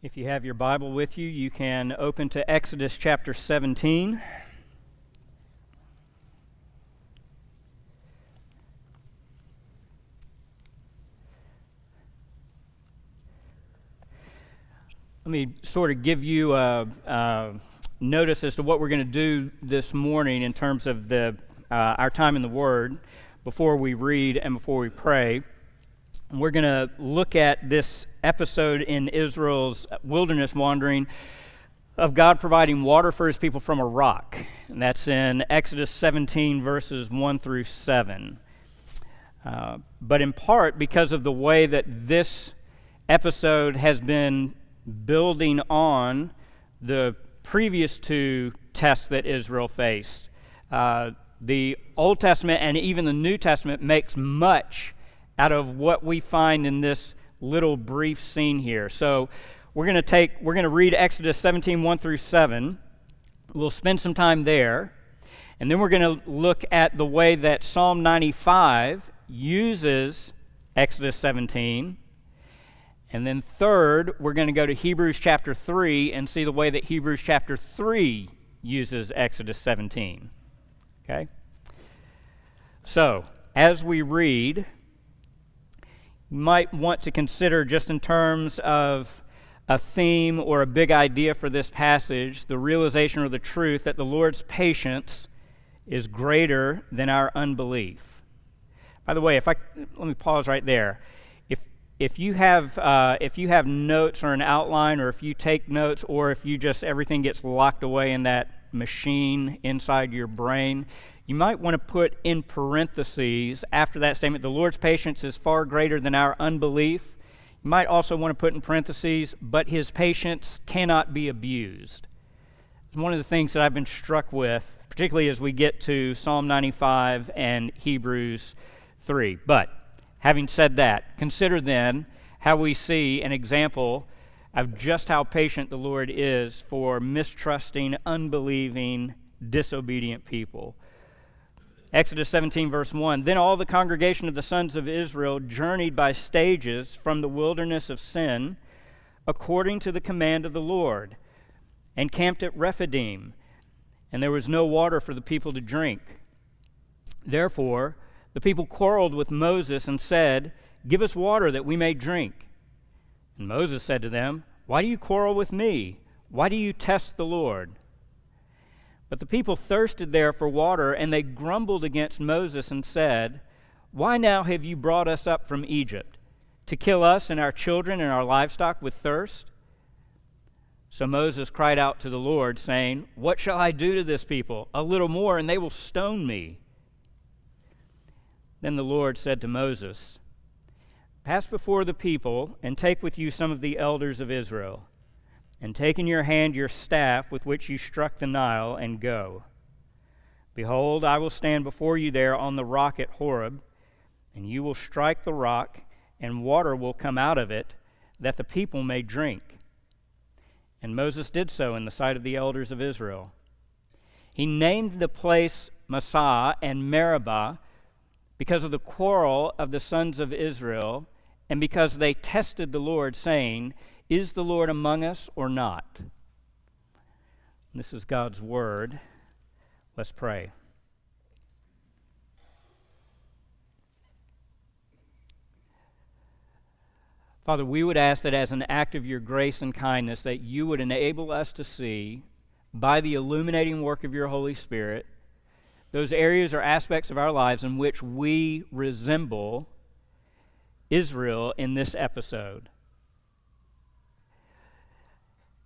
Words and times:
If 0.00 0.16
you 0.16 0.28
have 0.28 0.44
your 0.44 0.54
Bible 0.54 0.92
with 0.92 1.18
you, 1.18 1.28
you 1.28 1.50
can 1.50 1.92
open 1.98 2.28
to 2.28 2.48
Exodus 2.48 2.96
chapter 2.96 3.34
17. 3.34 4.22
Let 15.24 15.30
me 15.32 15.48
sort 15.64 15.90
of 15.90 16.04
give 16.04 16.22
you 16.22 16.54
a, 16.54 16.86
a 17.04 17.54
notice 17.98 18.44
as 18.44 18.54
to 18.54 18.62
what 18.62 18.78
we're 18.78 18.88
going 18.88 19.00
to 19.00 19.04
do 19.04 19.50
this 19.62 19.92
morning 19.92 20.42
in 20.42 20.52
terms 20.52 20.86
of 20.86 21.08
the, 21.08 21.36
uh, 21.72 21.96
our 21.98 22.10
time 22.10 22.36
in 22.36 22.42
the 22.42 22.48
Word 22.48 22.98
before 23.42 23.76
we 23.76 23.94
read 23.94 24.36
and 24.36 24.54
before 24.54 24.78
we 24.78 24.90
pray. 24.90 25.42
We're 26.30 26.50
going 26.50 26.64
to 26.64 26.90
look 26.98 27.36
at 27.36 27.70
this 27.70 28.06
episode 28.22 28.82
in 28.82 29.08
Israel's 29.08 29.86
wilderness 30.04 30.54
wandering 30.54 31.06
of 31.96 32.12
God 32.12 32.38
providing 32.38 32.82
water 32.82 33.12
for 33.12 33.28
his 33.28 33.38
people 33.38 33.60
from 33.60 33.78
a 33.78 33.86
rock. 33.86 34.36
And 34.68 34.82
that's 34.82 35.08
in 35.08 35.42
Exodus 35.48 35.90
17, 35.90 36.62
verses 36.62 37.08
1 37.08 37.38
through 37.38 37.64
7. 37.64 38.38
Uh, 39.42 39.78
but 40.02 40.20
in 40.20 40.34
part 40.34 40.78
because 40.78 41.12
of 41.12 41.24
the 41.24 41.32
way 41.32 41.64
that 41.64 41.86
this 41.88 42.52
episode 43.08 43.76
has 43.76 43.98
been 43.98 44.54
building 45.06 45.62
on 45.70 46.30
the 46.82 47.16
previous 47.42 47.98
two 47.98 48.52
tests 48.74 49.08
that 49.08 49.24
Israel 49.24 49.66
faced. 49.66 50.28
Uh, 50.70 51.12
the 51.40 51.78
Old 51.96 52.20
Testament 52.20 52.60
and 52.60 52.76
even 52.76 53.06
the 53.06 53.14
New 53.14 53.38
Testament 53.38 53.80
makes 53.80 54.14
much 54.14 54.94
out 55.38 55.52
of 55.52 55.78
what 55.78 56.02
we 56.04 56.20
find 56.20 56.66
in 56.66 56.80
this 56.80 57.14
little 57.40 57.76
brief 57.76 58.20
scene 58.20 58.58
here. 58.58 58.88
So 58.88 59.28
we're 59.74 59.86
going 59.86 59.94
to 59.94 60.02
take, 60.02 60.32
we're 60.40 60.54
going 60.54 60.64
to 60.64 60.68
read 60.68 60.94
Exodus 60.94 61.36
17, 61.36 61.82
1 61.82 61.98
through 61.98 62.16
7. 62.16 62.78
We'll 63.54 63.70
spend 63.70 64.00
some 64.00 64.14
time 64.14 64.44
there. 64.44 64.92
And 65.60 65.70
then 65.70 65.78
we're 65.78 65.88
going 65.88 66.20
to 66.20 66.30
look 66.30 66.64
at 66.70 66.96
the 66.96 67.06
way 67.06 67.34
that 67.36 67.62
Psalm 67.62 68.02
95 68.02 69.10
uses 69.28 70.32
Exodus 70.76 71.16
17. 71.16 71.96
And 73.10 73.26
then, 73.26 73.42
third, 73.42 74.14
we're 74.20 74.34
going 74.34 74.48
to 74.48 74.52
go 74.52 74.66
to 74.66 74.74
Hebrews 74.74 75.18
chapter 75.18 75.54
3 75.54 76.12
and 76.12 76.28
see 76.28 76.44
the 76.44 76.52
way 76.52 76.70
that 76.70 76.84
Hebrews 76.84 77.20
chapter 77.22 77.56
3 77.56 78.28
uses 78.62 79.10
Exodus 79.14 79.58
17. 79.58 80.30
Okay? 81.04 81.28
So, 82.84 83.24
as 83.56 83.82
we 83.82 84.02
read, 84.02 84.66
might 86.30 86.72
want 86.74 87.02
to 87.02 87.10
consider 87.10 87.64
just 87.64 87.88
in 87.88 88.00
terms 88.00 88.58
of 88.60 89.22
a 89.68 89.78
theme 89.78 90.40
or 90.40 90.62
a 90.62 90.66
big 90.66 90.90
idea 90.90 91.34
for 91.34 91.50
this 91.50 91.70
passage 91.70 92.46
the 92.46 92.58
realization 92.58 93.22
or 93.22 93.28
the 93.28 93.38
truth 93.38 93.84
that 93.84 93.96
the 93.96 94.04
Lord's 94.04 94.42
patience 94.42 95.28
is 95.86 96.06
greater 96.06 96.84
than 96.92 97.08
our 97.08 97.30
unbelief. 97.34 98.22
By 99.04 99.14
the 99.14 99.20
way, 99.20 99.36
if 99.36 99.48
I 99.48 99.54
let 99.96 100.06
me 100.06 100.14
pause 100.14 100.46
right 100.46 100.64
there. 100.64 101.00
If 101.48 101.60
if 101.98 102.18
you 102.18 102.34
have 102.34 102.76
uh, 102.78 103.16
if 103.20 103.38
you 103.38 103.48
have 103.48 103.66
notes 103.66 104.22
or 104.22 104.34
an 104.34 104.42
outline, 104.42 105.00
or 105.00 105.08
if 105.08 105.22
you 105.22 105.32
take 105.32 105.68
notes, 105.68 106.04
or 106.04 106.30
if 106.30 106.44
you 106.44 106.58
just 106.58 106.84
everything 106.84 107.22
gets 107.22 107.42
locked 107.42 107.82
away 107.82 108.12
in 108.12 108.24
that 108.24 108.50
machine 108.70 109.58
inside 109.62 110.12
your 110.12 110.26
brain, 110.26 110.84
you 111.28 111.34
might 111.34 111.60
want 111.60 111.74
to 111.74 111.78
put 111.78 112.16
in 112.24 112.42
parentheses 112.42 113.62
after 113.70 113.98
that 113.98 114.16
statement, 114.16 114.40
the 114.40 114.48
Lord's 114.48 114.78
patience 114.78 115.22
is 115.22 115.36
far 115.36 115.66
greater 115.66 116.00
than 116.00 116.14
our 116.14 116.34
unbelief. 116.40 117.18
You 117.62 117.68
might 117.68 117.86
also 117.86 118.16
want 118.16 118.30
to 118.30 118.34
put 118.34 118.54
in 118.54 118.62
parentheses, 118.62 119.34
but 119.42 119.68
his 119.68 119.90
patience 119.90 120.58
cannot 120.64 121.12
be 121.12 121.28
abused. 121.28 122.06
It's 122.86 122.96
one 122.96 123.12
of 123.12 123.18
the 123.18 123.24
things 123.24 123.52
that 123.52 123.62
I've 123.62 123.74
been 123.74 123.84
struck 123.84 124.32
with, 124.32 124.74
particularly 124.88 125.28
as 125.28 125.38
we 125.38 125.52
get 125.52 125.82
to 125.82 126.14
Psalm 126.14 126.46
95 126.46 127.30
and 127.36 127.72
Hebrews 127.74 128.54
3. 129.02 129.36
But 129.44 129.68
having 130.20 130.48
said 130.48 130.76
that, 130.76 131.18
consider 131.18 131.60
then 131.60 132.06
how 132.38 132.56
we 132.56 132.72
see 132.72 133.20
an 133.20 133.32
example 133.32 134.08
of 134.54 134.78
just 134.78 135.08
how 135.08 135.24
patient 135.24 135.68
the 135.68 135.76
Lord 135.76 136.10
is 136.10 136.64
for 136.70 137.00
mistrusting, 137.00 137.98
unbelieving, 138.06 139.12
disobedient 139.50 140.24
people. 140.24 140.74
Exodus 141.90 142.28
17, 142.28 142.70
verse 142.70 142.92
1 142.92 143.24
Then 143.24 143.38
all 143.38 143.56
the 143.56 143.64
congregation 143.64 144.28
of 144.28 144.34
the 144.34 144.42
sons 144.42 144.76
of 144.76 144.86
Israel 144.86 145.40
journeyed 145.40 145.96
by 145.96 146.12
stages 146.12 146.94
from 146.94 147.22
the 147.22 147.28
wilderness 147.28 147.88
of 147.88 147.98
sin, 147.98 148.58
according 149.26 149.80
to 149.80 149.92
the 149.92 150.00
command 150.00 150.44
of 150.44 150.52
the 150.52 150.60
Lord, 150.60 151.16
and 151.96 152.12
camped 152.12 152.42
at 152.42 152.56
Rephidim, 152.56 153.32
and 154.12 154.22
there 154.22 154.30
was 154.30 154.46
no 154.46 154.66
water 154.66 155.00
for 155.00 155.14
the 155.14 155.22
people 155.22 155.50
to 155.52 155.62
drink. 155.62 156.02
Therefore, 157.24 157.96
the 158.34 158.40
people 158.40 158.66
quarreled 158.66 159.14
with 159.14 159.30
Moses 159.30 159.88
and 159.88 159.98
said, 159.98 160.52
Give 160.86 161.00
us 161.00 161.16
water 161.16 161.50
that 161.50 161.64
we 161.64 161.76
may 161.76 161.94
drink. 161.94 162.48
And 163.38 163.48
Moses 163.48 163.82
said 163.82 164.02
to 164.02 164.10
them, 164.10 164.44
Why 164.66 164.82
do 164.82 164.88
you 164.88 164.98
quarrel 164.98 165.34
with 165.34 165.52
me? 165.52 166.00
Why 166.28 166.50
do 166.50 166.56
you 166.56 166.74
test 166.74 167.16
the 167.16 167.24
Lord? 167.24 167.77
But 169.08 169.20
the 169.20 169.26
people 169.26 169.56
thirsted 169.56 170.12
there 170.12 170.32
for 170.32 170.48
water, 170.48 170.92
and 170.92 171.12
they 171.12 171.22
grumbled 171.22 171.84
against 171.84 172.20
Moses 172.20 172.70
and 172.70 172.84
said, 172.84 173.40
Why 173.90 174.18
now 174.18 174.42
have 174.42 174.64
you 174.64 174.76
brought 174.76 175.08
us 175.08 175.26
up 175.26 175.48
from 175.48 175.64
Egypt? 175.66 176.18
To 176.66 176.76
kill 176.76 177.02
us 177.02 177.30
and 177.30 177.40
our 177.40 177.52
children 177.52 178.00
and 178.00 178.12
our 178.12 178.24
livestock 178.24 178.82
with 178.82 178.94
thirst? 178.94 179.46
So 180.90 181.06
Moses 181.06 181.48
cried 181.48 181.78
out 181.78 182.00
to 182.00 182.10
the 182.10 182.18
Lord, 182.18 182.58
saying, 182.58 183.08
What 183.14 183.40
shall 183.40 183.58
I 183.58 183.70
do 183.70 183.94
to 183.94 184.04
this 184.04 184.24
people? 184.24 184.68
A 184.74 184.82
little 184.82 185.08
more, 185.08 185.38
and 185.38 185.48
they 185.48 185.58
will 185.58 185.70
stone 185.70 186.26
me. 186.26 186.58
Then 188.60 188.76
the 188.76 188.84
Lord 188.84 189.16
said 189.16 189.40
to 189.40 189.48
Moses, 189.48 190.18
Pass 191.24 191.46
before 191.46 191.84
the 191.84 191.94
people, 191.94 192.58
and 192.62 192.76
take 192.76 193.02
with 193.02 193.18
you 193.18 193.30
some 193.30 193.50
of 193.50 193.60
the 193.60 193.78
elders 193.78 194.20
of 194.20 194.30
Israel 194.30 194.87
and 195.60 195.74
take 195.74 195.98
in 195.98 196.06
your 196.06 196.22
hand 196.22 196.54
your 196.54 196.68
staff 196.68 197.30
with 197.30 197.44
which 197.46 197.68
you 197.68 197.78
struck 197.78 198.18
the 198.18 198.26
Nile, 198.26 198.76
and 198.76 199.00
go. 199.00 199.44
Behold, 200.54 201.04
I 201.04 201.18
will 201.18 201.30
stand 201.30 201.64
before 201.64 201.96
you 201.96 202.10
there 202.10 202.36
on 202.36 202.56
the 202.56 202.64
rock 202.64 202.98
at 202.98 203.10
Horeb, 203.10 203.60
and 204.34 204.48
you 204.48 204.62
will 204.62 204.74
strike 204.74 205.24
the 205.24 205.34
rock, 205.34 205.82
and 206.20 206.44
water 206.44 206.74
will 206.74 206.94
come 206.94 207.18
out 207.18 207.38
of 207.38 207.50
it, 207.50 207.74
that 208.20 208.36
the 208.36 208.44
people 208.44 208.82
may 208.82 209.02
drink. 209.02 209.58
And 210.82 210.94
Moses 210.94 211.30
did 211.30 211.50
so 211.50 211.74
in 211.74 211.84
the 211.84 211.90
sight 211.90 212.16
of 212.16 212.22
the 212.22 212.36
elders 212.36 212.70
of 212.70 212.80
Israel. 212.80 213.32
He 214.32 214.46
named 214.46 214.94
the 214.94 215.08
place 215.08 215.70
Massah 215.88 216.56
and 216.62 216.90
Meribah 216.90 217.58
because 218.36 218.62
of 218.62 218.70
the 218.70 218.78
quarrel 218.78 219.52
of 219.58 219.72
the 219.72 219.80
sons 219.80 220.20
of 220.20 220.32
Israel, 220.32 221.08
and 221.50 221.60
because 221.60 221.98
they 221.98 222.14
tested 222.14 222.70
the 222.70 222.78
Lord, 222.78 223.16
saying, 223.16 223.74
is 224.08 224.32
the 224.32 224.44
Lord 224.44 224.70
among 224.70 225.04
us 225.04 225.28
or 225.36 225.48
not? 225.48 225.98
This 227.74 227.92
is 227.92 228.04
God's 228.04 228.40
word. 228.40 228.98
Let's 229.96 230.12
pray. 230.12 230.50
Father, 237.44 237.64
we 237.64 237.82
would 237.82 237.96
ask 237.96 238.22
that 238.22 238.34
as 238.34 238.52
an 238.52 238.62
act 238.68 238.94
of 238.94 239.06
your 239.06 239.20
grace 239.20 239.62
and 239.62 239.72
kindness, 239.74 240.22
that 240.22 240.40
you 240.40 240.66
would 240.66 240.80
enable 240.80 241.30
us 241.30 241.52
to 241.52 241.64
see, 241.64 242.22
by 242.74 243.00
the 243.00 243.14
illuminating 243.14 243.82
work 243.82 244.04
of 244.04 244.12
your 244.12 244.28
Holy 244.28 244.54
Spirit, 244.54 245.06
those 245.90 246.12
areas 246.12 246.52
or 246.52 246.60
aspects 246.60 247.10
of 247.10 247.16
our 247.16 247.32
lives 247.32 247.64
in 247.64 247.78
which 247.78 248.02
we 248.02 248.64
resemble 248.70 249.66
Israel 250.90 251.54
in 251.56 251.74
this 251.74 251.94
episode. 251.94 252.68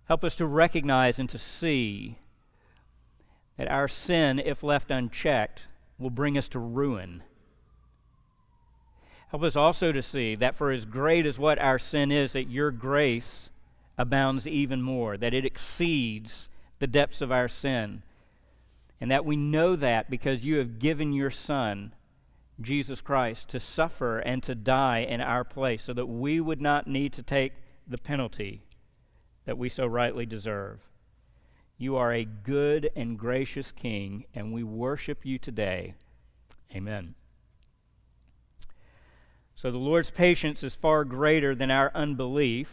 Help 0.07 0.23
us 0.23 0.35
to 0.35 0.45
recognize 0.45 1.17
and 1.17 1.29
to 1.29 1.37
see 1.37 2.17
that 3.57 3.69
our 3.69 3.87
sin, 3.87 4.39
if 4.39 4.63
left 4.63 4.91
unchecked, 4.91 5.61
will 5.97 6.09
bring 6.09 6.37
us 6.37 6.47
to 6.49 6.59
ruin. 6.59 7.23
Help 9.29 9.43
us 9.43 9.55
also 9.55 9.91
to 9.91 10.01
see 10.01 10.35
that 10.35 10.55
for 10.55 10.71
as 10.71 10.85
great 10.85 11.25
as 11.25 11.39
what 11.39 11.57
our 11.59 11.79
sin 11.79 12.11
is, 12.11 12.33
that 12.33 12.49
your 12.49 12.71
grace 12.71 13.49
abounds 13.97 14.47
even 14.47 14.81
more, 14.81 15.17
that 15.17 15.33
it 15.33 15.45
exceeds 15.45 16.49
the 16.79 16.87
depths 16.87 17.21
of 17.21 17.31
our 17.31 17.47
sin. 17.47 18.03
And 18.99 19.09
that 19.09 19.25
we 19.25 19.35
know 19.35 19.75
that 19.75 20.09
because 20.09 20.45
you 20.45 20.57
have 20.57 20.79
given 20.79 21.13
your 21.13 21.31
Son, 21.31 21.93
Jesus 22.61 23.01
Christ, 23.01 23.49
to 23.49 23.59
suffer 23.59 24.19
and 24.19 24.43
to 24.43 24.55
die 24.55 24.99
in 24.99 25.21
our 25.21 25.43
place 25.43 25.83
so 25.83 25.93
that 25.93 26.05
we 26.05 26.39
would 26.39 26.61
not 26.61 26.87
need 26.87 27.13
to 27.13 27.23
take 27.23 27.53
the 27.87 27.97
penalty 27.97 28.61
that 29.45 29.57
we 29.57 29.69
so 29.69 29.85
rightly 29.85 30.25
deserve. 30.25 30.79
You 31.77 31.97
are 31.97 32.13
a 32.13 32.23
good 32.23 32.91
and 32.95 33.17
gracious 33.17 33.71
King, 33.71 34.25
and 34.33 34.53
we 34.53 34.63
worship 34.63 35.25
you 35.25 35.37
today. 35.37 35.95
Amen. 36.73 37.15
So 39.55 39.71
the 39.71 39.77
Lord's 39.77 40.11
patience 40.11 40.63
is 40.63 40.75
far 40.75 41.05
greater 41.05 41.55
than 41.55 41.71
our 41.71 41.91
unbelief. 41.95 42.69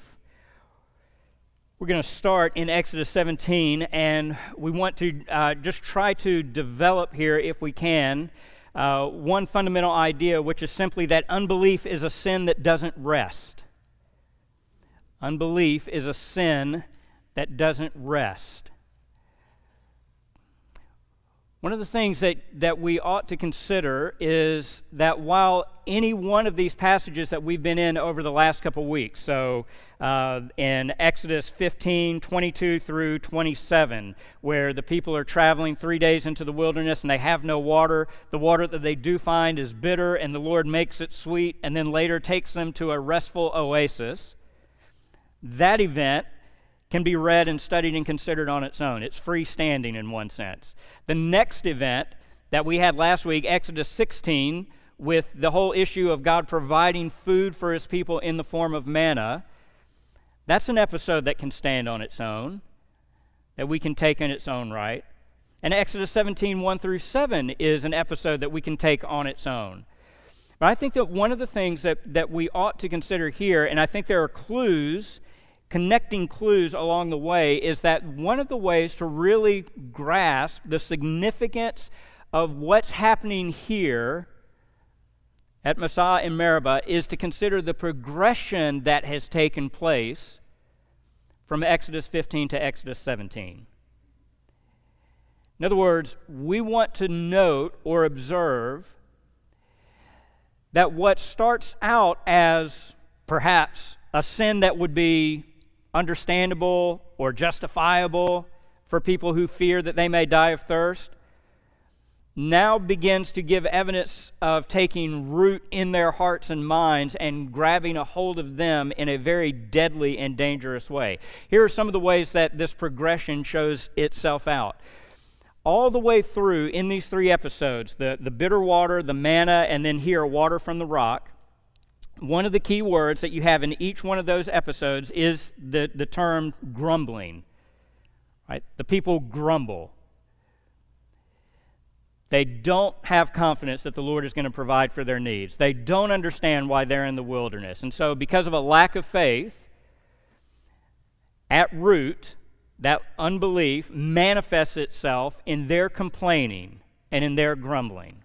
We're 1.78 1.86
going 1.86 2.02
to 2.02 2.08
start 2.08 2.52
in 2.56 2.68
Exodus 2.68 3.08
17, 3.08 3.82
and 3.84 4.36
we 4.56 4.70
want 4.70 4.96
to 4.98 5.24
uh, 5.28 5.54
just 5.54 5.82
try 5.82 6.14
to 6.14 6.42
develop 6.42 7.14
here, 7.14 7.38
if 7.38 7.62
we 7.62 7.72
can, 7.72 8.30
uh, 8.74 9.06
one 9.06 9.46
fundamental 9.46 9.90
idea, 9.90 10.42
which 10.42 10.62
is 10.62 10.70
simply 10.70 11.06
that 11.06 11.24
unbelief 11.28 11.86
is 11.86 12.02
a 12.02 12.10
sin 12.10 12.44
that 12.46 12.62
doesn't 12.62 12.94
rest. 12.96 13.62
Unbelief 15.22 15.86
is 15.88 16.06
a 16.06 16.14
sin 16.14 16.84
that 17.34 17.56
doesn't 17.56 17.92
rest. 17.94 18.70
One 21.60 21.74
of 21.74 21.78
the 21.78 21.84
things 21.84 22.20
that, 22.20 22.38
that 22.54 22.80
we 22.80 22.98
ought 22.98 23.28
to 23.28 23.36
consider 23.36 24.14
is 24.18 24.80
that 24.92 25.20
while 25.20 25.66
any 25.86 26.14
one 26.14 26.46
of 26.46 26.56
these 26.56 26.74
passages 26.74 27.28
that 27.30 27.42
we've 27.42 27.62
been 27.62 27.78
in 27.78 27.98
over 27.98 28.22
the 28.22 28.32
last 28.32 28.62
couple 28.62 28.86
weeks, 28.86 29.20
so 29.20 29.66
uh, 30.00 30.40
in 30.56 30.94
Exodus 30.98 31.50
15, 31.50 32.20
22 32.20 32.80
through 32.80 33.18
27, 33.18 34.16
where 34.40 34.72
the 34.72 34.82
people 34.82 35.14
are 35.14 35.22
traveling 35.22 35.76
three 35.76 35.98
days 35.98 36.24
into 36.24 36.46
the 36.46 36.52
wilderness 36.52 37.02
and 37.02 37.10
they 37.10 37.18
have 37.18 37.44
no 37.44 37.58
water, 37.58 38.08
the 38.30 38.38
water 38.38 38.66
that 38.66 38.80
they 38.80 38.94
do 38.94 39.18
find 39.18 39.58
is 39.58 39.74
bitter, 39.74 40.14
and 40.14 40.34
the 40.34 40.38
Lord 40.38 40.66
makes 40.66 40.98
it 41.02 41.12
sweet, 41.12 41.56
and 41.62 41.76
then 41.76 41.90
later 41.90 42.18
takes 42.18 42.54
them 42.54 42.72
to 42.72 42.90
a 42.90 42.98
restful 42.98 43.52
oasis. 43.54 44.34
That 45.42 45.80
event 45.80 46.26
can 46.90 47.02
be 47.02 47.16
read 47.16 47.48
and 47.48 47.60
studied 47.60 47.94
and 47.94 48.04
considered 48.04 48.48
on 48.48 48.64
its 48.64 48.80
own. 48.80 49.02
It's 49.02 49.18
freestanding 49.18 49.94
in 49.94 50.10
one 50.10 50.28
sense. 50.28 50.74
The 51.06 51.14
next 51.14 51.64
event 51.64 52.08
that 52.50 52.66
we 52.66 52.78
had 52.78 52.96
last 52.96 53.24
week, 53.24 53.44
Exodus 53.48 53.88
16, 53.88 54.66
with 54.98 55.26
the 55.34 55.52
whole 55.52 55.72
issue 55.72 56.10
of 56.10 56.22
God 56.22 56.48
providing 56.48 57.10
food 57.10 57.56
for 57.56 57.72
his 57.72 57.86
people 57.86 58.18
in 58.18 58.36
the 58.36 58.44
form 58.44 58.74
of 58.74 58.86
manna, 58.86 59.44
that's 60.46 60.68
an 60.68 60.76
episode 60.76 61.24
that 61.24 61.38
can 61.38 61.52
stand 61.52 61.88
on 61.88 62.02
its 62.02 62.20
own, 62.20 62.60
that 63.56 63.68
we 63.68 63.78
can 63.78 63.94
take 63.94 64.20
in 64.20 64.30
its 64.30 64.48
own 64.48 64.70
right. 64.70 65.04
And 65.62 65.72
Exodus 65.72 66.10
17, 66.10 66.60
1 66.60 66.78
through 66.80 66.98
7 66.98 67.50
is 67.50 67.84
an 67.84 67.94
episode 67.94 68.40
that 68.40 68.50
we 68.50 68.60
can 68.60 68.76
take 68.76 69.04
on 69.04 69.26
its 69.26 69.46
own. 69.46 69.84
But 70.58 70.66
I 70.66 70.74
think 70.74 70.94
that 70.94 71.08
one 71.08 71.32
of 71.32 71.38
the 71.38 71.46
things 71.46 71.82
that, 71.82 71.98
that 72.12 72.30
we 72.30 72.48
ought 72.50 72.78
to 72.80 72.88
consider 72.88 73.30
here, 73.30 73.64
and 73.64 73.78
I 73.78 73.86
think 73.86 74.06
there 74.06 74.22
are 74.22 74.28
clues 74.28 75.20
connecting 75.70 76.26
clues 76.26 76.74
along 76.74 77.10
the 77.10 77.16
way 77.16 77.56
is 77.56 77.80
that 77.80 78.04
one 78.04 78.40
of 78.40 78.48
the 78.48 78.56
ways 78.56 78.94
to 78.96 79.06
really 79.06 79.64
grasp 79.92 80.62
the 80.64 80.80
significance 80.80 81.90
of 82.32 82.56
what's 82.56 82.92
happening 82.92 83.50
here 83.50 84.26
at 85.64 85.78
Massah 85.78 86.20
and 86.22 86.36
Meribah 86.36 86.82
is 86.86 87.06
to 87.06 87.16
consider 87.16 87.62
the 87.62 87.74
progression 87.74 88.82
that 88.82 89.04
has 89.04 89.28
taken 89.28 89.70
place 89.70 90.40
from 91.46 91.62
Exodus 91.62 92.06
15 92.06 92.48
to 92.48 92.62
Exodus 92.62 92.98
17. 92.98 93.66
In 95.58 95.64
other 95.64 95.76
words, 95.76 96.16
we 96.28 96.60
want 96.60 96.94
to 96.94 97.08
note 97.08 97.78
or 97.84 98.04
observe 98.04 98.88
that 100.72 100.92
what 100.92 101.18
starts 101.18 101.74
out 101.82 102.18
as 102.26 102.94
perhaps 103.26 103.96
a 104.14 104.22
sin 104.22 104.60
that 104.60 104.78
would 104.78 104.94
be 104.94 105.44
understandable 105.94 107.02
or 107.18 107.32
justifiable 107.32 108.46
for 108.86 109.00
people 109.00 109.34
who 109.34 109.46
fear 109.46 109.80
that 109.82 109.96
they 109.96 110.08
may 110.08 110.26
die 110.26 110.50
of 110.50 110.62
thirst, 110.62 111.10
now 112.36 112.78
begins 112.78 113.32
to 113.32 113.42
give 113.42 113.66
evidence 113.66 114.32
of 114.40 114.68
taking 114.68 115.30
root 115.30 115.62
in 115.70 115.92
their 115.92 116.12
hearts 116.12 116.48
and 116.48 116.66
minds 116.66 117.14
and 117.16 117.52
grabbing 117.52 117.96
a 117.96 118.04
hold 118.04 118.38
of 118.38 118.56
them 118.56 118.92
in 118.96 119.08
a 119.08 119.16
very 119.16 119.52
deadly 119.52 120.16
and 120.16 120.36
dangerous 120.36 120.88
way. 120.88 121.18
Here 121.48 121.64
are 121.64 121.68
some 121.68 121.88
of 121.88 121.92
the 121.92 122.00
ways 122.00 122.30
that 122.30 122.56
this 122.56 122.72
progression 122.72 123.42
shows 123.42 123.90
itself 123.96 124.46
out. 124.46 124.76
All 125.64 125.90
the 125.90 125.98
way 125.98 126.22
through 126.22 126.68
in 126.68 126.88
these 126.88 127.06
three 127.06 127.30
episodes 127.30 127.94
the, 127.94 128.16
the 128.18 128.30
bitter 128.30 128.60
water, 128.60 129.02
the 129.02 129.12
manna, 129.12 129.66
and 129.68 129.84
then 129.84 129.98
here, 129.98 130.24
water 130.24 130.58
from 130.58 130.78
the 130.78 130.86
rock 130.86 131.30
one 132.20 132.46
of 132.46 132.52
the 132.52 132.60
key 132.60 132.82
words 132.82 133.20
that 133.22 133.32
you 133.32 133.42
have 133.42 133.62
in 133.62 133.80
each 133.82 134.04
one 134.04 134.18
of 134.18 134.26
those 134.26 134.48
episodes 134.48 135.10
is 135.10 135.52
the, 135.58 135.90
the 135.94 136.06
term 136.06 136.54
grumbling. 136.72 137.44
Right? 138.48 138.62
The 138.76 138.84
people 138.84 139.20
grumble. 139.20 139.92
They 142.28 142.44
don't 142.44 142.94
have 143.02 143.32
confidence 143.32 143.82
that 143.82 143.94
the 143.94 144.02
Lord 144.02 144.24
is 144.24 144.32
going 144.32 144.44
to 144.44 144.50
provide 144.50 144.92
for 144.92 145.02
their 145.02 145.18
needs. 145.18 145.56
They 145.56 145.72
don't 145.72 146.12
understand 146.12 146.68
why 146.68 146.84
they're 146.84 147.06
in 147.06 147.16
the 147.16 147.22
wilderness. 147.22 147.82
And 147.82 147.92
so, 147.92 148.14
because 148.14 148.46
of 148.46 148.52
a 148.52 148.60
lack 148.60 148.94
of 148.94 149.04
faith, 149.04 149.68
at 151.50 151.72
root, 151.72 152.36
that 152.78 153.02
unbelief 153.18 153.90
manifests 153.90 154.76
itself 154.76 155.36
in 155.44 155.66
their 155.66 155.88
complaining 155.88 156.80
and 157.10 157.24
in 157.24 157.34
their 157.34 157.56
grumbling. 157.56 158.19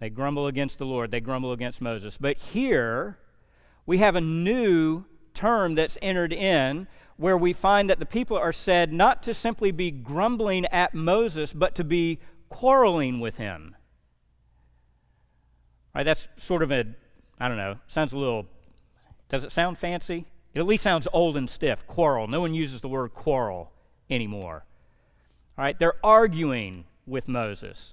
They 0.00 0.08
grumble 0.10 0.46
against 0.46 0.78
the 0.78 0.86
Lord, 0.86 1.10
they 1.10 1.20
grumble 1.20 1.52
against 1.52 1.80
Moses. 1.80 2.16
But 2.18 2.38
here, 2.38 3.18
we 3.86 3.98
have 3.98 4.16
a 4.16 4.20
new 4.20 5.04
term 5.34 5.74
that's 5.74 5.98
entered 6.02 6.32
in 6.32 6.88
where 7.18 7.36
we 7.36 7.52
find 7.52 7.90
that 7.90 7.98
the 7.98 8.06
people 8.06 8.36
are 8.36 8.52
said 8.52 8.94
not 8.94 9.22
to 9.22 9.34
simply 9.34 9.70
be 9.70 9.90
grumbling 9.90 10.64
at 10.66 10.94
Moses, 10.94 11.52
but 11.52 11.74
to 11.74 11.84
be 11.84 12.18
quarreling 12.48 13.20
with 13.20 13.36
him. 13.36 13.76
Right? 15.94 16.04
That's 16.04 16.28
sort 16.36 16.62
of 16.62 16.72
a, 16.72 16.86
I 17.38 17.48
don't 17.48 17.58
know, 17.58 17.78
sounds 17.88 18.14
a 18.14 18.18
little, 18.18 18.46
does 19.28 19.44
it 19.44 19.52
sound 19.52 19.76
fancy? 19.76 20.24
It 20.54 20.60
at 20.60 20.66
least 20.66 20.82
sounds 20.82 21.06
old 21.12 21.36
and 21.36 21.48
stiff. 21.48 21.86
Quarrel. 21.86 22.26
No 22.26 22.40
one 22.40 22.54
uses 22.54 22.80
the 22.80 22.88
word 22.88 23.12
quarrel 23.12 23.70
anymore. 24.08 24.64
All 25.58 25.64
right? 25.64 25.78
They're 25.78 26.04
arguing 26.04 26.86
with 27.06 27.28
Moses. 27.28 27.92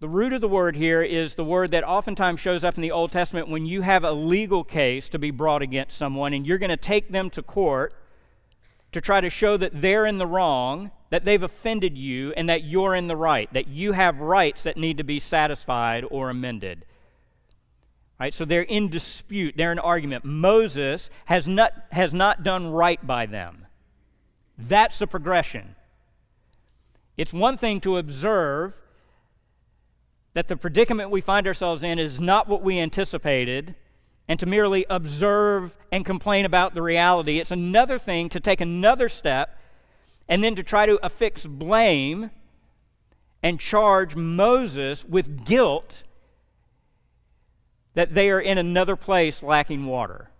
The 0.00 0.08
root 0.08 0.32
of 0.32 0.40
the 0.40 0.48
word 0.48 0.76
here 0.76 1.02
is 1.02 1.34
the 1.34 1.44
word 1.44 1.70
that 1.70 1.84
oftentimes 1.84 2.40
shows 2.40 2.64
up 2.64 2.76
in 2.76 2.82
the 2.82 2.90
Old 2.90 3.12
Testament 3.12 3.48
when 3.48 3.64
you 3.64 3.82
have 3.82 4.04
a 4.04 4.12
legal 4.12 4.64
case 4.64 5.08
to 5.10 5.18
be 5.18 5.30
brought 5.30 5.62
against 5.62 5.96
someone 5.96 6.34
and 6.34 6.46
you're 6.46 6.58
going 6.58 6.70
to 6.70 6.76
take 6.76 7.10
them 7.10 7.30
to 7.30 7.42
court 7.42 7.94
to 8.92 9.00
try 9.00 9.20
to 9.20 9.28
show 9.30 9.56
that 9.56 9.80
they're 9.80 10.06
in 10.06 10.18
the 10.18 10.26
wrong, 10.26 10.90
that 11.10 11.24
they've 11.24 11.42
offended 11.42 11.98
you, 11.98 12.32
and 12.36 12.48
that 12.48 12.62
you're 12.62 12.94
in 12.94 13.08
the 13.08 13.16
right, 13.16 13.52
that 13.52 13.66
you 13.66 13.90
have 13.92 14.20
rights 14.20 14.62
that 14.62 14.76
need 14.76 14.98
to 14.98 15.04
be 15.04 15.18
satisfied 15.18 16.04
or 16.10 16.30
amended. 16.30 16.84
Right? 18.20 18.32
So 18.32 18.44
they're 18.44 18.62
in 18.62 18.88
dispute, 18.90 19.54
they're 19.56 19.72
in 19.72 19.80
argument. 19.80 20.24
Moses 20.24 21.10
has 21.24 21.48
not, 21.48 21.72
has 21.90 22.14
not 22.14 22.44
done 22.44 22.70
right 22.70 23.04
by 23.04 23.26
them. 23.26 23.66
That's 24.56 25.00
the 25.00 25.08
progression. 25.08 25.74
It's 27.16 27.32
one 27.32 27.58
thing 27.58 27.80
to 27.80 27.96
observe 27.96 28.76
that 30.34 30.48
the 30.48 30.56
predicament 30.56 31.10
we 31.10 31.20
find 31.20 31.46
ourselves 31.46 31.82
in 31.82 31.98
is 31.98 32.20
not 32.20 32.48
what 32.48 32.62
we 32.62 32.78
anticipated 32.78 33.74
and 34.26 34.40
to 34.40 34.46
merely 34.46 34.84
observe 34.90 35.76
and 35.92 36.04
complain 36.04 36.44
about 36.44 36.74
the 36.74 36.82
reality. 36.82 37.38
It's 37.38 37.50
another 37.50 37.98
thing 37.98 38.28
to 38.30 38.40
take 38.40 38.60
another 38.60 39.08
step 39.08 39.58
and 40.28 40.42
then 40.42 40.56
to 40.56 40.62
try 40.62 40.86
to 40.86 40.98
affix 41.04 41.46
blame 41.46 42.30
and 43.42 43.60
charge 43.60 44.16
Moses 44.16 45.04
with 45.04 45.44
guilt 45.44 46.02
that 47.92 48.14
they 48.14 48.30
are 48.30 48.40
in 48.40 48.58
another 48.58 48.96
place 48.96 49.42
lacking 49.42 49.86
water. 49.86 50.30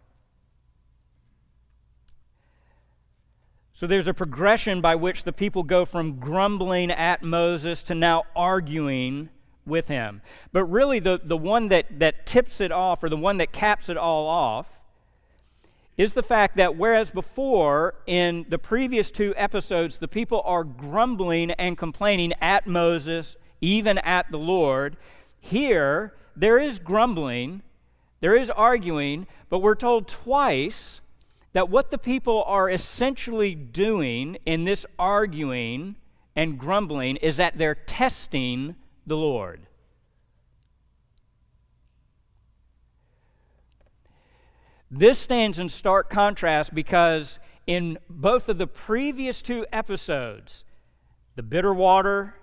So 3.74 3.86
there's 3.86 4.06
a 4.06 4.14
progression 4.14 4.80
by 4.80 4.94
which 4.94 5.24
the 5.24 5.32
people 5.32 5.62
go 5.62 5.84
from 5.84 6.18
grumbling 6.18 6.90
at 6.90 7.22
Moses 7.22 7.82
to 7.84 7.94
now 7.94 8.24
arguing 8.34 9.28
with 9.66 9.88
him. 9.88 10.22
But 10.52 10.64
really, 10.66 10.98
the, 10.98 11.20
the 11.22 11.36
one 11.36 11.68
that, 11.68 11.98
that 11.98 12.26
tips 12.26 12.60
it 12.60 12.72
off, 12.72 13.02
or 13.02 13.08
the 13.08 13.16
one 13.16 13.38
that 13.38 13.52
caps 13.52 13.88
it 13.88 13.96
all 13.96 14.26
off, 14.26 14.66
is 15.96 16.14
the 16.14 16.22
fact 16.22 16.56
that 16.56 16.76
whereas 16.76 17.10
before, 17.10 17.94
in 18.06 18.46
the 18.48 18.58
previous 18.58 19.10
two 19.10 19.32
episodes, 19.36 19.98
the 19.98 20.08
people 20.08 20.42
are 20.44 20.64
grumbling 20.64 21.52
and 21.52 21.78
complaining 21.78 22.32
at 22.40 22.66
Moses, 22.66 23.36
even 23.60 23.98
at 23.98 24.30
the 24.30 24.38
Lord, 24.38 24.96
here 25.40 26.14
there 26.36 26.58
is 26.58 26.78
grumbling, 26.78 27.62
there 28.20 28.36
is 28.36 28.50
arguing, 28.50 29.26
but 29.48 29.60
we're 29.60 29.76
told 29.76 30.08
twice 30.08 31.00
that 31.52 31.68
what 31.68 31.92
the 31.92 31.98
people 31.98 32.42
are 32.46 32.68
essentially 32.68 33.54
doing 33.54 34.36
in 34.44 34.64
this 34.64 34.84
arguing 34.98 35.94
and 36.34 36.58
grumbling 36.58 37.16
is 37.16 37.36
that 37.36 37.56
they're 37.56 37.76
testing 37.76 38.74
the 39.06 39.16
Lord. 39.16 39.66
This 44.90 45.18
stands 45.18 45.58
in 45.58 45.68
stark 45.68 46.08
contrast 46.08 46.74
because 46.74 47.38
in 47.66 47.98
both 48.08 48.48
of 48.48 48.58
the 48.58 48.66
previous 48.66 49.42
two 49.42 49.66
episodes, 49.72 50.64
the 51.34 51.42
bitter 51.42 51.74
water, 51.74 52.34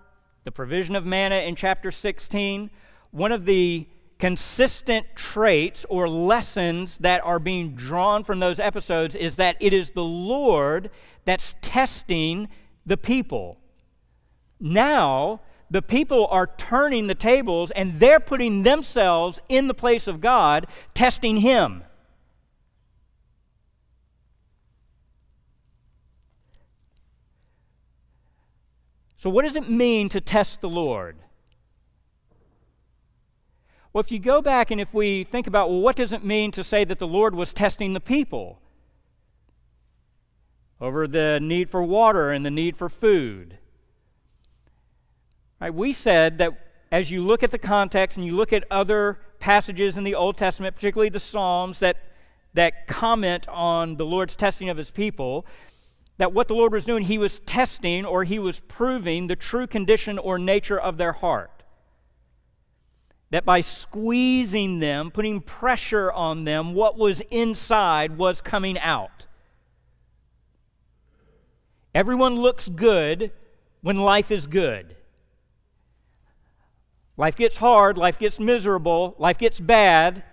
the 0.43 0.51
provision 0.51 0.95
of 0.95 1.05
manna 1.05 1.35
in 1.35 1.55
chapter 1.55 1.91
16, 1.91 2.69
one 3.11 3.31
of 3.31 3.45
the 3.45 3.87
consistent 4.19 5.05
traits 5.15 5.85
or 5.89 6.07
lessons 6.07 6.97
that 6.99 7.23
are 7.23 7.39
being 7.39 7.73
drawn 7.73 8.23
from 8.23 8.39
those 8.39 8.59
episodes 8.59 9.15
is 9.15 9.37
that 9.37 9.55
it 9.59 9.73
is 9.73 9.91
the 9.91 10.03
Lord 10.03 10.89
that's 11.25 11.55
testing 11.61 12.47
the 12.85 12.97
people. 12.97 13.57
Now, 14.59 15.41
the 15.71 15.81
people 15.81 16.27
are 16.27 16.47
turning 16.57 17.07
the 17.07 17.15
tables 17.15 17.71
and 17.71 17.97
they're 17.97 18.19
putting 18.19 18.63
themselves 18.63 19.39
in 19.47 19.69
the 19.69 19.73
place 19.73 20.05
of 20.05 20.19
God, 20.19 20.67
testing 20.93 21.37
Him. 21.37 21.85
So, 29.15 29.29
what 29.29 29.45
does 29.45 29.55
it 29.55 29.69
mean 29.69 30.09
to 30.09 30.19
test 30.19 30.59
the 30.59 30.69
Lord? 30.69 31.15
Well, 33.93 34.01
if 34.01 34.11
you 34.11 34.19
go 34.19 34.41
back 34.41 34.71
and 34.71 34.81
if 34.81 34.93
we 34.93 35.23
think 35.23 35.47
about, 35.47 35.69
well, 35.69 35.79
what 35.79 35.95
does 35.95 36.11
it 36.11 36.23
mean 36.23 36.51
to 36.51 36.65
say 36.65 36.83
that 36.83 36.99
the 36.99 37.07
Lord 37.07 37.33
was 37.33 37.53
testing 37.53 37.93
the 37.93 37.99
people 38.01 38.59
over 40.81 41.07
the 41.07 41.39
need 41.41 41.69
for 41.69 41.81
water 41.81 42.31
and 42.31 42.45
the 42.45 42.51
need 42.51 42.75
for 42.75 42.89
food? 42.89 43.57
Right, 45.61 45.71
we 45.71 45.93
said 45.93 46.39
that 46.39 46.53
as 46.91 47.11
you 47.11 47.21
look 47.21 47.43
at 47.43 47.51
the 47.51 47.59
context 47.59 48.17
and 48.17 48.25
you 48.25 48.33
look 48.33 48.51
at 48.51 48.65
other 48.71 49.19
passages 49.37 49.95
in 49.95 50.03
the 50.03 50.15
Old 50.15 50.35
Testament, 50.35 50.75
particularly 50.75 51.09
the 51.09 51.19
Psalms 51.19 51.77
that, 51.79 51.97
that 52.55 52.87
comment 52.87 53.47
on 53.47 53.97
the 53.97 54.05
Lord's 54.05 54.35
testing 54.35 54.69
of 54.69 54.77
his 54.77 54.89
people, 54.89 55.45
that 56.17 56.33
what 56.33 56.47
the 56.47 56.55
Lord 56.55 56.73
was 56.73 56.83
doing, 56.83 57.03
he 57.03 57.19
was 57.19 57.39
testing 57.45 58.05
or 58.05 58.23
he 58.23 58.39
was 58.39 58.59
proving 58.61 59.27
the 59.27 59.35
true 59.35 59.67
condition 59.67 60.17
or 60.17 60.39
nature 60.39 60.79
of 60.79 60.97
their 60.97 61.13
heart 61.13 61.51
that 63.29 63.45
by 63.45 63.61
squeezing 63.61 64.79
them, 64.79 65.09
putting 65.09 65.39
pressure 65.41 66.11
on 66.11 66.43
them, 66.43 66.73
what 66.73 66.97
was 66.97 67.21
inside 67.31 68.17
was 68.17 68.41
coming 68.41 68.77
out. 68.79 69.25
Everyone 71.95 72.35
looks 72.35 72.67
good 72.67 73.31
when 73.81 73.99
life 73.99 74.31
is 74.31 74.47
good. 74.47 74.95
Life 77.17 77.35
gets 77.35 77.57
hard, 77.57 77.97
life 77.97 78.17
gets 78.17 78.39
miserable, 78.39 79.15
life 79.17 79.37
gets 79.37 79.59
bad, 79.59 80.23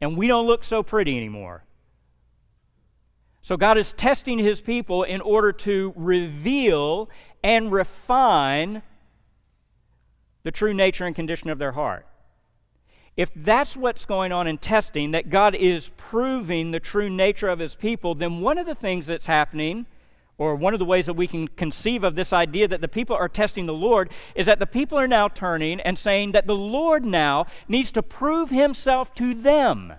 and 0.00 0.16
we 0.16 0.26
don't 0.26 0.46
look 0.46 0.64
so 0.64 0.82
pretty 0.82 1.16
anymore. 1.16 1.64
So 3.42 3.56
God 3.56 3.78
is 3.78 3.92
testing 3.92 4.38
his 4.38 4.60
people 4.60 5.02
in 5.02 5.20
order 5.20 5.52
to 5.52 5.92
reveal 5.96 7.10
and 7.42 7.72
refine 7.72 8.82
the 10.42 10.50
true 10.50 10.74
nature 10.74 11.04
and 11.04 11.14
condition 11.14 11.50
of 11.50 11.58
their 11.58 11.72
heart. 11.72 12.06
If 13.16 13.30
that's 13.34 13.76
what's 13.76 14.06
going 14.06 14.32
on 14.32 14.46
in 14.46 14.56
testing, 14.56 15.10
that 15.10 15.30
God 15.30 15.54
is 15.54 15.90
proving 15.96 16.70
the 16.70 16.80
true 16.80 17.10
nature 17.10 17.48
of 17.48 17.58
his 17.58 17.74
people, 17.74 18.14
then 18.14 18.40
one 18.40 18.56
of 18.56 18.66
the 18.66 18.74
things 18.74 19.06
that's 19.06 19.26
happening, 19.26 19.86
or 20.40 20.54
one 20.54 20.72
of 20.72 20.78
the 20.78 20.86
ways 20.86 21.04
that 21.04 21.12
we 21.12 21.26
can 21.26 21.46
conceive 21.46 22.02
of 22.02 22.14
this 22.14 22.32
idea 22.32 22.66
that 22.66 22.80
the 22.80 22.88
people 22.88 23.14
are 23.14 23.28
testing 23.28 23.66
the 23.66 23.74
Lord, 23.74 24.10
is 24.34 24.46
that 24.46 24.58
the 24.58 24.66
people 24.66 24.98
are 24.98 25.06
now 25.06 25.28
turning 25.28 25.80
and 25.80 25.98
saying 25.98 26.32
that 26.32 26.46
the 26.46 26.56
Lord 26.56 27.04
now 27.04 27.44
needs 27.68 27.92
to 27.92 28.02
prove 28.02 28.48
himself 28.48 29.14
to 29.16 29.34
them. 29.34 29.92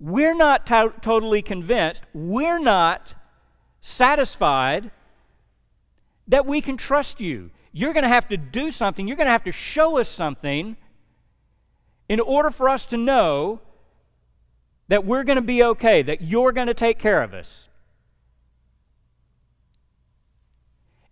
We're 0.00 0.34
not 0.34 0.66
to- 0.66 0.92
totally 1.00 1.40
convinced, 1.40 2.02
we're 2.12 2.58
not 2.58 3.14
satisfied 3.80 4.90
that 6.26 6.44
we 6.44 6.60
can 6.60 6.76
trust 6.76 7.20
you. 7.20 7.52
You're 7.70 7.92
going 7.92 8.02
to 8.02 8.08
have 8.08 8.28
to 8.30 8.36
do 8.36 8.72
something, 8.72 9.06
you're 9.06 9.16
going 9.16 9.28
to 9.28 9.32
have 9.32 9.44
to 9.44 9.52
show 9.52 9.98
us 9.98 10.08
something 10.08 10.76
in 12.08 12.18
order 12.18 12.50
for 12.50 12.68
us 12.68 12.86
to 12.86 12.96
know 12.96 13.60
that 14.88 15.04
we're 15.04 15.22
going 15.22 15.36
to 15.36 15.42
be 15.42 15.62
okay, 15.62 16.02
that 16.02 16.22
you're 16.22 16.50
going 16.50 16.66
to 16.66 16.74
take 16.74 16.98
care 16.98 17.22
of 17.22 17.34
us. 17.34 17.68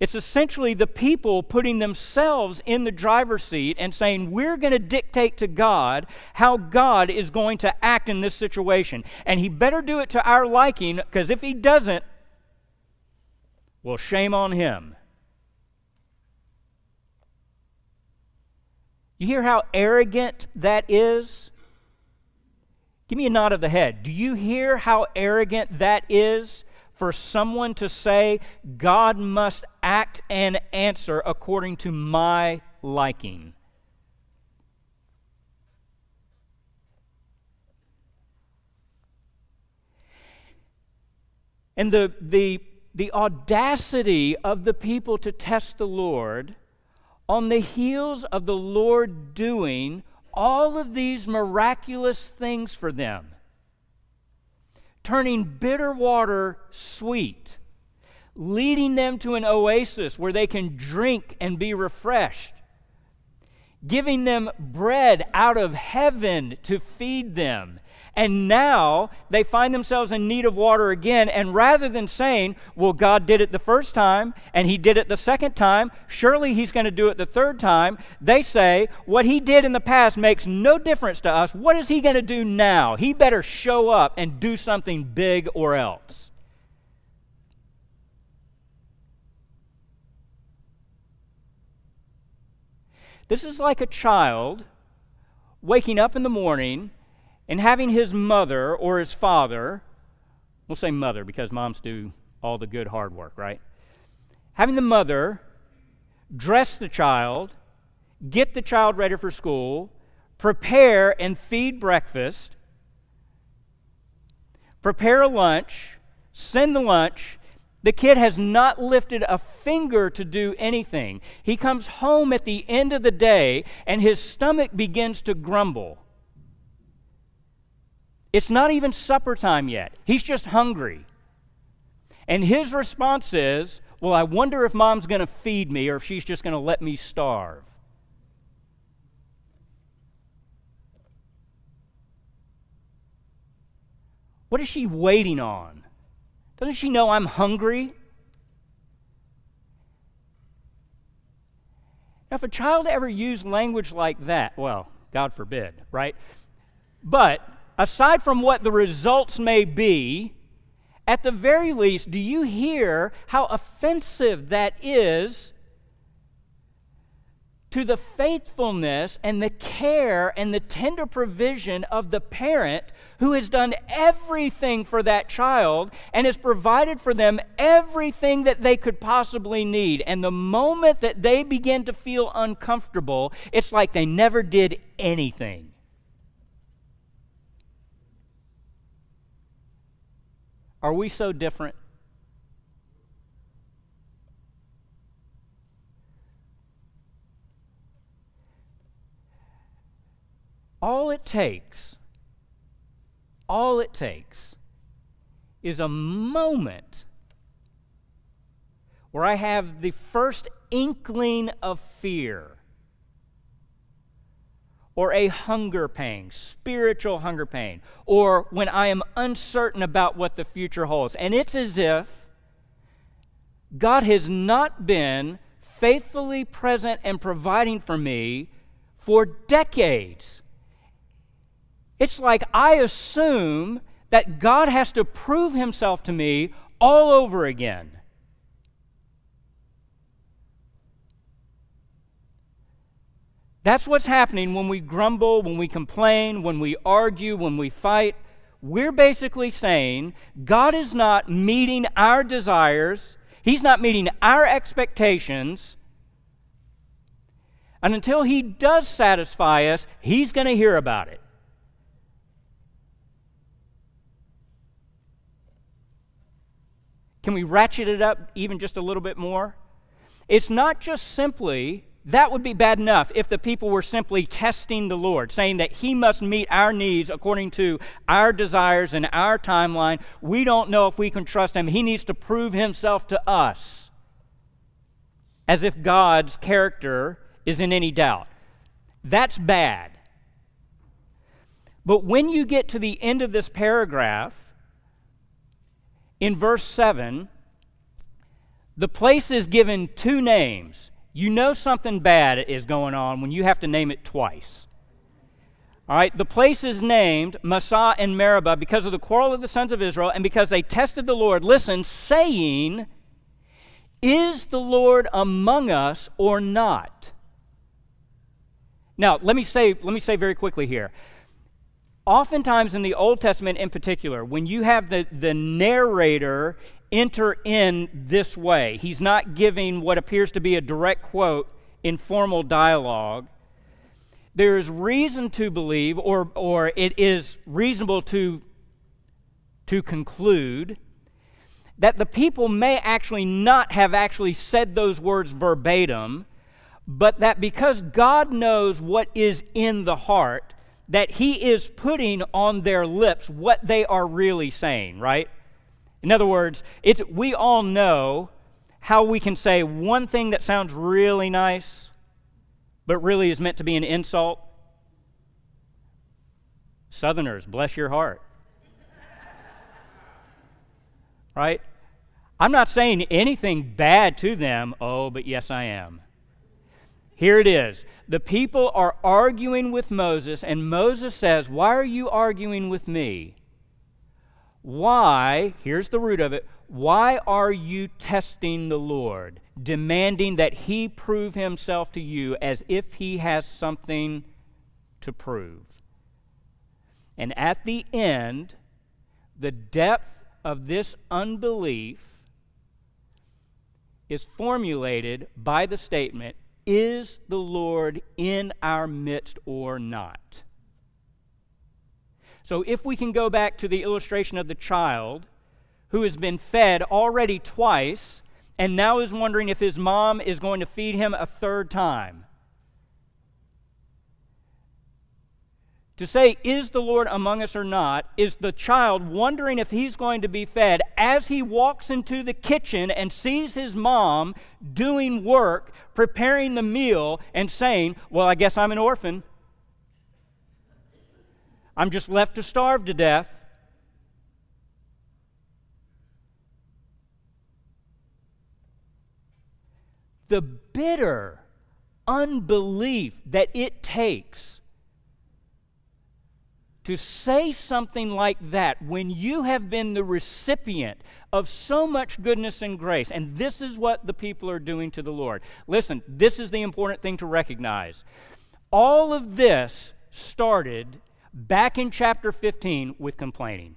It's 0.00 0.14
essentially 0.14 0.72
the 0.72 0.86
people 0.86 1.42
putting 1.42 1.78
themselves 1.78 2.62
in 2.64 2.84
the 2.84 2.90
driver's 2.90 3.44
seat 3.44 3.76
and 3.78 3.94
saying, 3.94 4.30
We're 4.30 4.56
going 4.56 4.72
to 4.72 4.78
dictate 4.78 5.36
to 5.36 5.46
God 5.46 6.06
how 6.34 6.56
God 6.56 7.10
is 7.10 7.28
going 7.28 7.58
to 7.58 7.84
act 7.84 8.08
in 8.08 8.22
this 8.22 8.34
situation. 8.34 9.04
And 9.26 9.38
He 9.38 9.50
better 9.50 9.82
do 9.82 10.00
it 10.00 10.08
to 10.10 10.24
our 10.26 10.46
liking, 10.46 10.96
because 10.96 11.28
if 11.28 11.42
He 11.42 11.52
doesn't, 11.52 12.02
well, 13.82 13.98
shame 13.98 14.32
on 14.32 14.52
Him. 14.52 14.96
You 19.18 19.26
hear 19.26 19.42
how 19.42 19.64
arrogant 19.74 20.46
that 20.56 20.86
is? 20.88 21.50
Give 23.06 23.18
me 23.18 23.26
a 23.26 23.30
nod 23.30 23.52
of 23.52 23.60
the 23.60 23.68
head. 23.68 24.02
Do 24.02 24.10
you 24.10 24.32
hear 24.32 24.78
how 24.78 25.08
arrogant 25.14 25.78
that 25.78 26.04
is 26.08 26.64
for 27.00 27.12
someone 27.12 27.72
to 27.72 27.88
say, 27.88 28.38
God 28.76 29.16
must 29.16 29.64
act 29.82 30.20
and 30.28 30.60
answer 30.70 31.22
according 31.24 31.78
to 31.78 31.90
my 31.90 32.60
liking? 32.82 33.54
And 41.74 41.90
the, 41.90 42.12
the, 42.20 42.60
the 42.94 43.10
audacity 43.12 44.36
of 44.36 44.64
the 44.64 44.74
people 44.74 45.16
to 45.16 45.32
test 45.32 45.78
the 45.78 45.86
Lord 45.86 46.54
on 47.26 47.48
the 47.48 47.60
heels 47.60 48.24
of 48.24 48.44
the 48.44 48.54
Lord 48.54 49.32
doing 49.32 50.02
all 50.34 50.76
of 50.76 50.92
these 50.92 51.26
miraculous 51.26 52.22
things 52.28 52.74
for 52.74 52.92
them, 52.92 53.34
turning 55.10 55.42
bitter 55.42 55.90
water 55.92 56.56
sweet, 56.70 57.58
leading 58.36 58.94
them 58.94 59.18
to 59.18 59.34
an 59.34 59.44
oasis 59.44 60.16
where 60.16 60.32
they 60.32 60.46
can 60.46 60.76
drink 60.76 61.36
and 61.40 61.58
be 61.58 61.74
refreshed, 61.74 62.54
giving 63.86 64.24
them 64.24 64.50
bread 64.58 65.24
out 65.32 65.56
of 65.56 65.74
heaven 65.74 66.56
to 66.64 66.78
feed 66.78 67.34
them, 67.34 67.80
and 68.16 68.48
now 68.48 69.10
they 69.30 69.42
find 69.42 69.72
themselves 69.72 70.12
in 70.12 70.26
need 70.28 70.44
of 70.44 70.54
water 70.54 70.90
again. 70.90 71.28
And 71.28 71.54
rather 71.54 71.88
than 71.88 72.08
saying, 72.08 72.56
well, 72.74 72.92
God 72.92 73.24
did 73.24 73.40
it 73.40 73.52
the 73.52 73.58
first 73.58 73.94
time 73.94 74.34
and 74.52 74.68
He 74.68 74.78
did 74.78 74.96
it 74.96 75.08
the 75.08 75.16
second 75.16 75.54
time, 75.54 75.90
surely 76.08 76.52
He's 76.52 76.72
going 76.72 76.84
to 76.84 76.90
do 76.90 77.08
it 77.08 77.16
the 77.16 77.26
third 77.26 77.60
time, 77.60 77.98
they 78.20 78.42
say, 78.42 78.88
what 79.06 79.24
He 79.24 79.40
did 79.40 79.64
in 79.64 79.72
the 79.72 79.80
past 79.80 80.16
makes 80.16 80.46
no 80.46 80.78
difference 80.78 81.20
to 81.20 81.30
us. 81.30 81.54
What 81.54 81.76
is 81.76 81.88
He 81.88 82.00
going 82.00 82.16
to 82.16 82.22
do 82.22 82.44
now? 82.44 82.96
He 82.96 83.12
better 83.12 83.42
show 83.42 83.88
up 83.88 84.14
and 84.16 84.40
do 84.40 84.56
something 84.56 85.04
big 85.04 85.48
or 85.54 85.74
else. 85.74 86.29
This 93.30 93.44
is 93.44 93.60
like 93.60 93.80
a 93.80 93.86
child 93.86 94.64
waking 95.62 96.00
up 96.00 96.16
in 96.16 96.24
the 96.24 96.28
morning 96.28 96.90
and 97.48 97.60
having 97.60 97.90
his 97.90 98.12
mother 98.12 98.74
or 98.74 98.98
his 98.98 99.12
father, 99.12 99.82
we'll 100.66 100.74
say 100.74 100.90
mother 100.90 101.22
because 101.22 101.52
moms 101.52 101.78
do 101.78 102.12
all 102.42 102.58
the 102.58 102.66
good 102.66 102.88
hard 102.88 103.14
work, 103.14 103.34
right? 103.36 103.60
Having 104.54 104.74
the 104.74 104.80
mother 104.80 105.40
dress 106.36 106.76
the 106.76 106.88
child, 106.88 107.52
get 108.28 108.52
the 108.52 108.62
child 108.62 108.96
ready 108.96 109.16
for 109.16 109.30
school, 109.30 109.92
prepare 110.36 111.14
and 111.22 111.38
feed 111.38 111.78
breakfast, 111.78 112.56
prepare 114.82 115.22
a 115.22 115.28
lunch, 115.28 115.98
send 116.32 116.74
the 116.74 116.80
lunch. 116.80 117.38
The 117.82 117.92
kid 117.92 118.18
has 118.18 118.36
not 118.36 118.78
lifted 118.78 119.24
a 119.28 119.38
finger 119.38 120.10
to 120.10 120.24
do 120.24 120.54
anything. 120.58 121.20
He 121.42 121.56
comes 121.56 121.86
home 121.86 122.32
at 122.32 122.44
the 122.44 122.64
end 122.68 122.92
of 122.92 123.02
the 123.02 123.10
day 123.10 123.64
and 123.86 124.02
his 124.02 124.20
stomach 124.20 124.72
begins 124.76 125.22
to 125.22 125.34
grumble. 125.34 125.98
It's 128.32 128.50
not 128.50 128.70
even 128.70 128.92
supper 128.92 129.34
time 129.34 129.68
yet. 129.68 129.94
He's 130.04 130.22
just 130.22 130.46
hungry. 130.46 131.06
And 132.28 132.44
his 132.44 132.72
response 132.72 133.32
is, 133.32 133.80
Well, 134.00 134.12
I 134.12 134.22
wonder 134.24 134.64
if 134.64 134.74
mom's 134.74 135.06
going 135.06 135.20
to 135.20 135.26
feed 135.26 135.72
me 135.72 135.88
or 135.88 135.96
if 135.96 136.04
she's 136.04 136.24
just 136.24 136.44
going 136.44 136.52
to 136.52 136.58
let 136.58 136.82
me 136.82 136.96
starve. 136.96 137.64
What 144.50 144.60
is 144.60 144.68
she 144.68 144.86
waiting 144.86 145.40
on? 145.40 145.84
Doesn't 146.60 146.74
she 146.74 146.90
know 146.90 147.08
I'm 147.10 147.24
hungry? 147.24 147.94
Now, 152.30 152.36
if 152.36 152.42
a 152.42 152.48
child 152.48 152.86
ever 152.86 153.08
used 153.08 153.46
language 153.46 153.90
like 153.90 154.26
that, 154.26 154.56
well, 154.56 154.88
God 155.12 155.32
forbid, 155.32 155.74
right? 155.90 156.14
But 157.02 157.48
aside 157.78 158.22
from 158.22 158.42
what 158.42 158.62
the 158.62 158.70
results 158.70 159.38
may 159.38 159.64
be, 159.64 160.34
at 161.08 161.22
the 161.22 161.32
very 161.32 161.72
least, 161.72 162.10
do 162.10 162.18
you 162.18 162.42
hear 162.42 163.12
how 163.28 163.46
offensive 163.46 164.50
that 164.50 164.74
is 164.82 165.52
to 167.70 167.84
the 167.84 167.96
faithfulness 167.96 169.18
and 169.22 169.40
the 169.40 169.50
care 169.50 170.32
and 170.38 170.52
the 170.52 170.60
tender 170.60 171.06
provision 171.06 171.84
of 171.84 172.10
the 172.10 172.20
parent 172.20 172.84
who 173.20 173.32
has 173.32 173.48
done 173.48 173.74
everything 173.88 174.84
for 174.84 175.02
that 175.02 175.28
child 175.28 175.90
and 176.12 176.26
has 176.26 176.36
provided 176.36 177.00
for 177.00 177.14
them 177.14 177.38
everything 177.58 178.44
that 178.44 178.62
they 178.62 178.76
could 178.76 179.00
possibly 179.00 179.64
need. 179.64 180.02
And 180.06 180.24
the 180.24 180.30
moment 180.30 181.00
that 181.00 181.22
they 181.22 181.42
begin 181.42 181.84
to 181.84 181.92
feel 181.92 182.32
uncomfortable, 182.34 183.32
it's 183.52 183.70
like 183.70 183.92
they 183.92 184.06
never 184.06 184.42
did 184.42 184.80
anything. 184.98 185.70
Are 190.82 190.94
we 190.94 191.08
so 191.08 191.32
different? 191.32 191.74
All 200.82 201.10
it 201.10 201.24
takes, 201.24 201.96
all 203.48 203.80
it 203.80 203.92
takes 203.92 204.56
is 205.62 205.78
a 205.78 205.88
moment 205.88 207.04
where 209.10 209.24
I 209.24 209.34
have 209.34 209.82
the 209.82 209.90
first 209.90 210.48
inkling 210.70 211.50
of 211.62 211.80
fear 212.00 212.56
or 214.94 215.12
a 215.12 215.28
hunger 215.28 215.88
pang, 215.88 216.30
spiritual 216.30 217.20
hunger 217.20 217.46
pain, 217.46 217.80
or 218.06 218.46
when 218.50 218.68
I 218.68 218.88
am 218.88 219.02
uncertain 219.16 219.82
about 219.82 220.16
what 220.16 220.36
the 220.36 220.44
future 220.44 220.86
holds. 220.86 221.14
And 221.14 221.34
it's 221.34 221.54
as 221.54 221.78
if 221.78 222.08
God 223.76 224.02
has 224.02 224.28
not 224.28 224.86
been 224.86 225.38
faithfully 225.78 226.44
present 226.44 227.00
and 227.04 227.20
providing 227.20 227.80
for 227.80 227.96
me 227.96 228.48
for 228.98 229.24
decades. 229.24 230.39
It's 232.00 232.18
like 232.18 232.42
I 232.52 232.76
assume 232.76 233.82
that 234.08 234.40
God 234.40 234.68
has 234.68 234.90
to 234.92 235.04
prove 235.04 235.52
himself 235.54 236.02
to 236.04 236.12
me 236.12 236.54
all 236.80 237.12
over 237.12 237.44
again. 237.44 238.00
That's 243.62 243.86
what's 243.86 244.06
happening 244.06 244.54
when 244.54 244.68
we 244.68 244.80
grumble, 244.80 245.42
when 245.42 245.58
we 245.58 245.68
complain, 245.68 246.42
when 246.42 246.58
we 246.60 246.76
argue, 246.86 247.36
when 247.36 247.58
we 247.58 247.68
fight. 247.68 248.16
We're 248.62 248.92
basically 248.92 249.50
saying 249.50 250.14
God 250.44 250.74
is 250.74 250.94
not 250.94 251.28
meeting 251.28 251.84
our 251.96 252.24
desires, 252.24 253.18
He's 253.42 253.62
not 253.62 253.80
meeting 253.80 254.08
our 254.22 254.46
expectations. 254.46 255.76
And 257.82 257.94
until 257.94 258.22
He 258.22 258.40
does 258.40 258.88
satisfy 258.88 259.64
us, 259.66 259.86
He's 260.00 260.32
going 260.32 260.46
to 260.46 260.56
hear 260.56 260.76
about 260.76 261.08
it. 261.08 261.20
Can 267.22 267.34
we 267.34 267.42
ratchet 267.42 267.88
it 267.88 268.00
up 268.00 268.30
even 268.34 268.58
just 268.58 268.76
a 268.76 268.80
little 268.80 269.00
bit 269.00 269.16
more? 269.16 269.56
It's 270.28 270.48
not 270.48 270.80
just 270.80 271.08
simply, 271.08 271.84
that 272.04 272.32
would 272.32 272.42
be 272.42 272.54
bad 272.54 272.78
enough 272.78 273.10
if 273.14 273.28
the 273.28 273.38
people 273.38 273.68
were 273.68 273.82
simply 273.82 274.24
testing 274.24 274.88
the 274.88 274.96
Lord, 274.96 275.32
saying 275.32 275.58
that 275.58 275.72
He 275.72 275.94
must 275.94 276.22
meet 276.22 276.48
our 276.50 276.72
needs 276.72 277.10
according 277.10 277.50
to 277.52 277.78
our 278.08 278.32
desires 278.32 278.94
and 278.94 279.08
our 279.12 279.38
timeline. 279.38 280.00
We 280.20 280.44
don't 280.44 280.70
know 280.70 280.86
if 280.86 280.98
we 280.98 281.10
can 281.10 281.24
trust 281.24 281.54
Him. 281.54 281.66
He 281.66 281.82
needs 281.82 282.04
to 282.04 282.14
prove 282.14 282.52
Himself 282.52 283.06
to 283.08 283.28
us 283.28 283.90
as 285.46 285.64
if 285.64 285.82
God's 285.82 286.36
character 286.36 287.18
is 287.44 287.58
in 287.58 287.72
any 287.72 287.90
doubt. 287.90 288.28
That's 289.02 289.36
bad. 289.36 289.98
But 291.84 292.04
when 292.04 292.28
you 292.28 292.46
get 292.46 292.68
to 292.68 292.78
the 292.78 293.02
end 293.02 293.20
of 293.20 293.32
this 293.32 293.48
paragraph, 293.48 294.32
in 296.20 296.36
verse 296.36 296.62
7, 296.62 297.28
the 298.76 298.88
place 298.88 299.30
is 299.30 299.46
given 299.46 299.88
two 299.96 300.20
names. 300.20 300.90
You 301.12 301.30
know 301.30 301.54
something 301.54 302.00
bad 302.00 302.38
is 302.38 302.66
going 302.66 302.94
on 302.94 303.20
when 303.20 303.30
you 303.30 303.42
have 303.44 303.58
to 303.60 303.66
name 303.66 303.90
it 303.90 304.04
twice. 304.04 304.66
All 305.88 305.96
right, 305.96 306.16
the 306.16 306.24
place 306.24 306.62
is 306.62 306.80
named 306.80 307.36
Massah 307.42 307.96
and 307.98 308.16
Meribah 308.16 308.56
because 308.56 308.84
of 308.84 308.92
the 308.92 308.98
quarrel 308.98 309.32
of 309.32 309.40
the 309.40 309.48
sons 309.48 309.72
of 309.72 309.82
Israel 309.82 310.10
and 310.10 310.22
because 310.22 310.48
they 310.48 310.62
tested 310.62 311.04
the 311.06 311.16
Lord. 311.16 311.42
Listen, 311.42 311.82
saying, 311.82 312.86
Is 314.00 314.46
the 314.46 314.60
Lord 314.60 315.08
among 315.12 315.68
us 315.68 316.08
or 316.16 316.40
not? 316.40 317.10
Now, 318.96 319.18
let 319.20 319.34
me 319.34 319.42
say, 319.42 319.74
let 319.82 319.92
me 319.92 319.98
say 319.98 320.14
very 320.14 320.34
quickly 320.34 320.66
here 320.66 320.92
oftentimes 322.10 322.74
in 322.74 322.82
the 322.82 322.94
Old 322.94 323.20
Testament 323.20 323.56
in 323.56 323.70
particular, 323.70 324.24
when 324.24 324.44
you 324.44 324.62
have 324.62 324.90
the, 324.90 325.06
the 325.12 325.32
narrator 325.32 326.58
enter 326.90 327.36
in 327.44 327.88
this 327.94 328.36
way, 328.36 328.78
he's 328.78 329.00
not 329.00 329.36
giving 329.36 329.80
what 329.80 329.96
appears 329.96 330.32
to 330.32 330.40
be 330.40 330.56
a 330.56 330.60
direct 330.60 331.02
quote 331.02 331.48
in 331.84 331.96
formal 331.96 332.42
dialogue. 332.42 333.28
There 334.34 334.58
is 334.58 334.68
reason 334.68 335.30
to 335.30 335.52
believe, 335.52 336.00
or, 336.00 336.32
or 336.34 336.72
it 336.74 336.98
is 336.98 337.38
reasonable 337.46 338.02
to, 338.02 338.42
to 339.66 339.80
conclude, 339.80 340.78
that 341.78 341.96
the 341.96 342.06
people 342.06 342.48
may 342.48 342.78
actually 342.78 343.24
not 343.24 343.70
have 343.70 343.94
actually 343.94 344.34
said 344.34 344.74
those 344.74 345.00
words 345.00 345.30
verbatim, 345.30 346.26
but 346.88 347.20
that 347.20 347.40
because 347.40 347.82
God 347.82 348.32
knows 348.32 348.80
what 348.80 349.08
is 349.14 349.44
in 349.54 349.84
the 349.84 349.94
heart, 349.94 350.54
that 350.90 351.12
he 351.12 351.50
is 351.50 351.68
putting 351.68 352.22
on 352.34 352.62
their 352.62 352.84
lips 352.86 353.30
what 353.30 353.64
they 353.66 353.86
are 353.86 354.06
really 354.06 354.50
saying, 354.50 354.98
right? 354.98 355.28
In 356.02 356.10
other 356.10 356.26
words, 356.26 356.64
it's, 356.82 357.00
we 357.08 357.32
all 357.32 357.62
know 357.62 358.30
how 358.80 359.04
we 359.04 359.20
can 359.20 359.36
say 359.36 359.62
one 359.62 360.08
thing 360.08 360.30
that 360.30 360.42
sounds 360.42 360.72
really 360.72 361.30
nice, 361.30 361.90
but 362.86 362.98
really 362.98 363.30
is 363.30 363.40
meant 363.40 363.56
to 363.58 363.64
be 363.64 363.76
an 363.76 363.84
insult. 363.84 364.40
Southerners, 366.88 367.46
bless 367.46 367.76
your 367.76 367.88
heart. 367.88 368.20
right? 371.36 371.60
I'm 372.40 372.50
not 372.50 372.68
saying 372.68 373.02
anything 373.10 373.74
bad 373.76 374.18
to 374.18 374.34
them. 374.34 374.74
Oh, 374.80 375.08
but 375.10 375.24
yes, 375.24 375.52
I 375.52 375.64
am. 375.64 376.00
Here 377.20 377.38
it 377.38 377.46
is. 377.46 377.84
The 378.08 378.18
people 378.18 378.70
are 378.72 378.96
arguing 379.04 379.72
with 379.72 379.90
Moses, 379.90 380.42
and 380.42 380.70
Moses 380.70 381.14
says, 381.14 381.50
Why 381.50 381.74
are 381.74 381.84
you 381.84 382.08
arguing 382.08 382.70
with 382.70 382.88
me? 382.88 383.34
Why, 384.62 385.52
here's 385.62 385.90
the 385.90 386.00
root 386.00 386.20
of 386.20 386.32
it, 386.32 386.48
why 386.66 387.18
are 387.26 387.52
you 387.52 387.88
testing 387.98 388.70
the 388.70 388.78
Lord, 388.78 389.38
demanding 389.62 390.36
that 390.36 390.54
he 390.54 390.88
prove 390.88 391.34
himself 391.34 391.92
to 391.92 392.00
you 392.00 392.38
as 392.40 392.64
if 392.68 392.94
he 392.94 393.18
has 393.18 393.44
something 393.44 394.24
to 395.02 395.12
prove? 395.12 395.66
And 397.18 397.38
at 397.38 397.66
the 397.66 397.84
end, 397.92 398.54
the 399.38 399.52
depth 399.52 400.24
of 400.42 400.68
this 400.68 400.96
unbelief 401.10 401.98
is 404.08 404.24
formulated 404.24 405.26
by 405.36 405.66
the 405.66 405.76
statement 405.76 406.34
is 406.66 407.18
the 407.28 407.38
Lord 407.38 408.02
in 408.16 408.52
our 408.62 408.86
midst 408.86 409.38
or 409.44 409.78
not? 409.78 410.42
So, 412.42 412.64
if 412.66 412.84
we 412.84 412.96
can 412.96 413.12
go 413.12 413.30
back 413.30 413.58
to 413.58 413.68
the 413.68 413.82
illustration 413.82 414.36
of 414.36 414.48
the 414.48 414.54
child 414.54 415.26
who 415.88 416.02
has 416.02 416.16
been 416.16 416.38
fed 416.38 416.82
already 416.82 417.38
twice 417.38 418.22
and 418.58 418.76
now 418.76 418.98
is 418.98 419.12
wondering 419.12 419.48
if 419.48 419.60
his 419.60 419.78
mom 419.78 420.20
is 420.20 420.38
going 420.38 420.60
to 420.60 420.66
feed 420.66 420.94
him 420.94 421.14
a 421.14 421.26
third 421.26 421.70
time. 421.70 422.26
To 426.00 426.06
say, 426.06 426.38
is 426.42 426.70
the 426.70 426.80
Lord 426.80 427.08
among 427.10 427.42
us 427.42 427.54
or 427.54 427.62
not, 427.62 428.06
is 428.16 428.36
the 428.36 428.52
child 428.52 429.06
wondering 429.06 429.58
if 429.58 429.70
he's 429.70 429.96
going 429.96 430.22
to 430.22 430.28
be 430.28 430.46
fed 430.46 430.80
as 430.96 431.26
he 431.26 431.42
walks 431.42 431.90
into 431.90 432.22
the 432.22 432.32
kitchen 432.32 432.90
and 432.90 433.12
sees 433.12 433.52
his 433.52 433.74
mom 433.74 434.34
doing 434.72 435.22
work, 435.22 435.74
preparing 435.94 436.54
the 436.54 436.62
meal, 436.62 437.20
and 437.34 437.50
saying, 437.50 437.96
Well, 438.08 438.26
I 438.26 438.34
guess 438.34 438.56
I'm 438.56 438.72
an 438.72 438.78
orphan. 438.78 439.22
I'm 441.76 441.90
just 441.90 442.08
left 442.08 442.36
to 442.36 442.42
starve 442.42 442.86
to 442.86 442.94
death. 442.94 443.28
The 450.28 450.40
bitter 450.40 451.42
unbelief 452.08 453.20
that 453.26 453.50
it 453.52 453.82
takes 453.82 454.59
to 456.84 456.96
say 456.96 457.52
something 457.52 458.10
like 458.10 458.38
that 458.50 458.80
when 458.82 459.10
you 459.10 459.42
have 459.42 459.68
been 459.68 459.94
the 459.94 460.04
recipient 460.04 461.00
of 461.32 461.48
so 461.48 461.86
much 461.86 462.20
goodness 462.22 462.62
and 462.62 462.78
grace. 462.78 463.10
And 463.10 463.36
this 463.36 463.60
is 463.60 463.78
what 463.78 464.06
the 464.06 464.14
people 464.14 464.50
are 464.50 464.58
doing 464.58 464.90
to 464.92 465.02
the 465.02 465.12
Lord. 465.12 465.42
Listen, 465.66 466.02
this 466.08 466.38
is 466.38 466.50
the 466.50 466.62
important 466.62 467.02
thing 467.02 467.16
to 467.18 467.26
recognize. 467.26 468.02
All 468.72 469.12
of 469.12 469.36
this 469.36 469.92
started 470.10 471.00
back 471.32 471.78
in 471.78 471.90
chapter 471.90 472.32
15 472.32 472.96
with 472.98 473.16
complaining. 473.16 473.76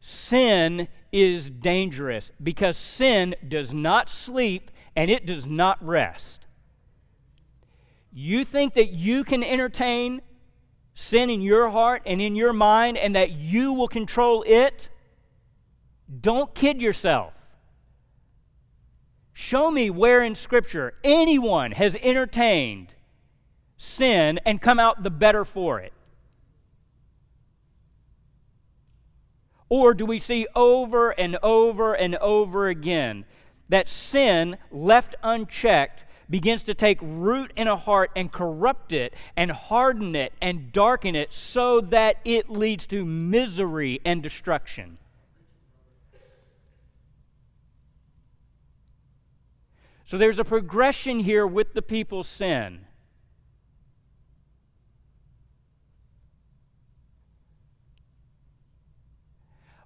Sin 0.00 0.88
is 1.12 1.48
dangerous 1.48 2.30
because 2.42 2.76
sin 2.76 3.34
does 3.46 3.72
not 3.72 4.08
sleep 4.08 4.70
and 4.96 5.10
it 5.10 5.24
does 5.24 5.46
not 5.46 5.84
rest. 5.84 6.39
You 8.12 8.44
think 8.44 8.74
that 8.74 8.90
you 8.92 9.24
can 9.24 9.42
entertain 9.42 10.22
sin 10.94 11.30
in 11.30 11.40
your 11.40 11.70
heart 11.70 12.02
and 12.04 12.20
in 12.20 12.34
your 12.34 12.52
mind 12.52 12.98
and 12.98 13.14
that 13.14 13.32
you 13.32 13.72
will 13.72 13.88
control 13.88 14.44
it? 14.46 14.88
Don't 16.20 16.54
kid 16.54 16.82
yourself. 16.82 17.34
Show 19.32 19.70
me 19.70 19.90
where 19.90 20.22
in 20.22 20.34
Scripture 20.34 20.94
anyone 21.04 21.72
has 21.72 21.96
entertained 22.02 22.94
sin 23.76 24.38
and 24.44 24.60
come 24.60 24.78
out 24.78 25.02
the 25.02 25.10
better 25.10 25.44
for 25.44 25.80
it. 25.80 25.92
Or 29.70 29.94
do 29.94 30.04
we 30.04 30.18
see 30.18 30.46
over 30.54 31.10
and 31.10 31.38
over 31.42 31.94
and 31.94 32.16
over 32.16 32.68
again 32.68 33.24
that 33.68 33.88
sin 33.88 34.58
left 34.72 35.14
unchecked 35.22 36.04
begins 36.30 36.62
to 36.62 36.74
take 36.74 36.98
root 37.02 37.52
in 37.56 37.66
a 37.66 37.76
heart 37.76 38.12
and 38.14 38.30
corrupt 38.30 38.92
it 38.92 39.12
and 39.36 39.50
harden 39.50 40.14
it 40.14 40.32
and 40.40 40.72
darken 40.72 41.16
it 41.16 41.32
so 41.32 41.80
that 41.80 42.16
it 42.24 42.48
leads 42.48 42.86
to 42.86 43.04
misery 43.04 44.00
and 44.04 44.22
destruction. 44.22 44.96
So 50.06 50.18
there's 50.18 50.38
a 50.38 50.44
progression 50.44 51.20
here 51.20 51.46
with 51.46 51.74
the 51.74 51.82
people's 51.82 52.28
sin. 52.28 52.86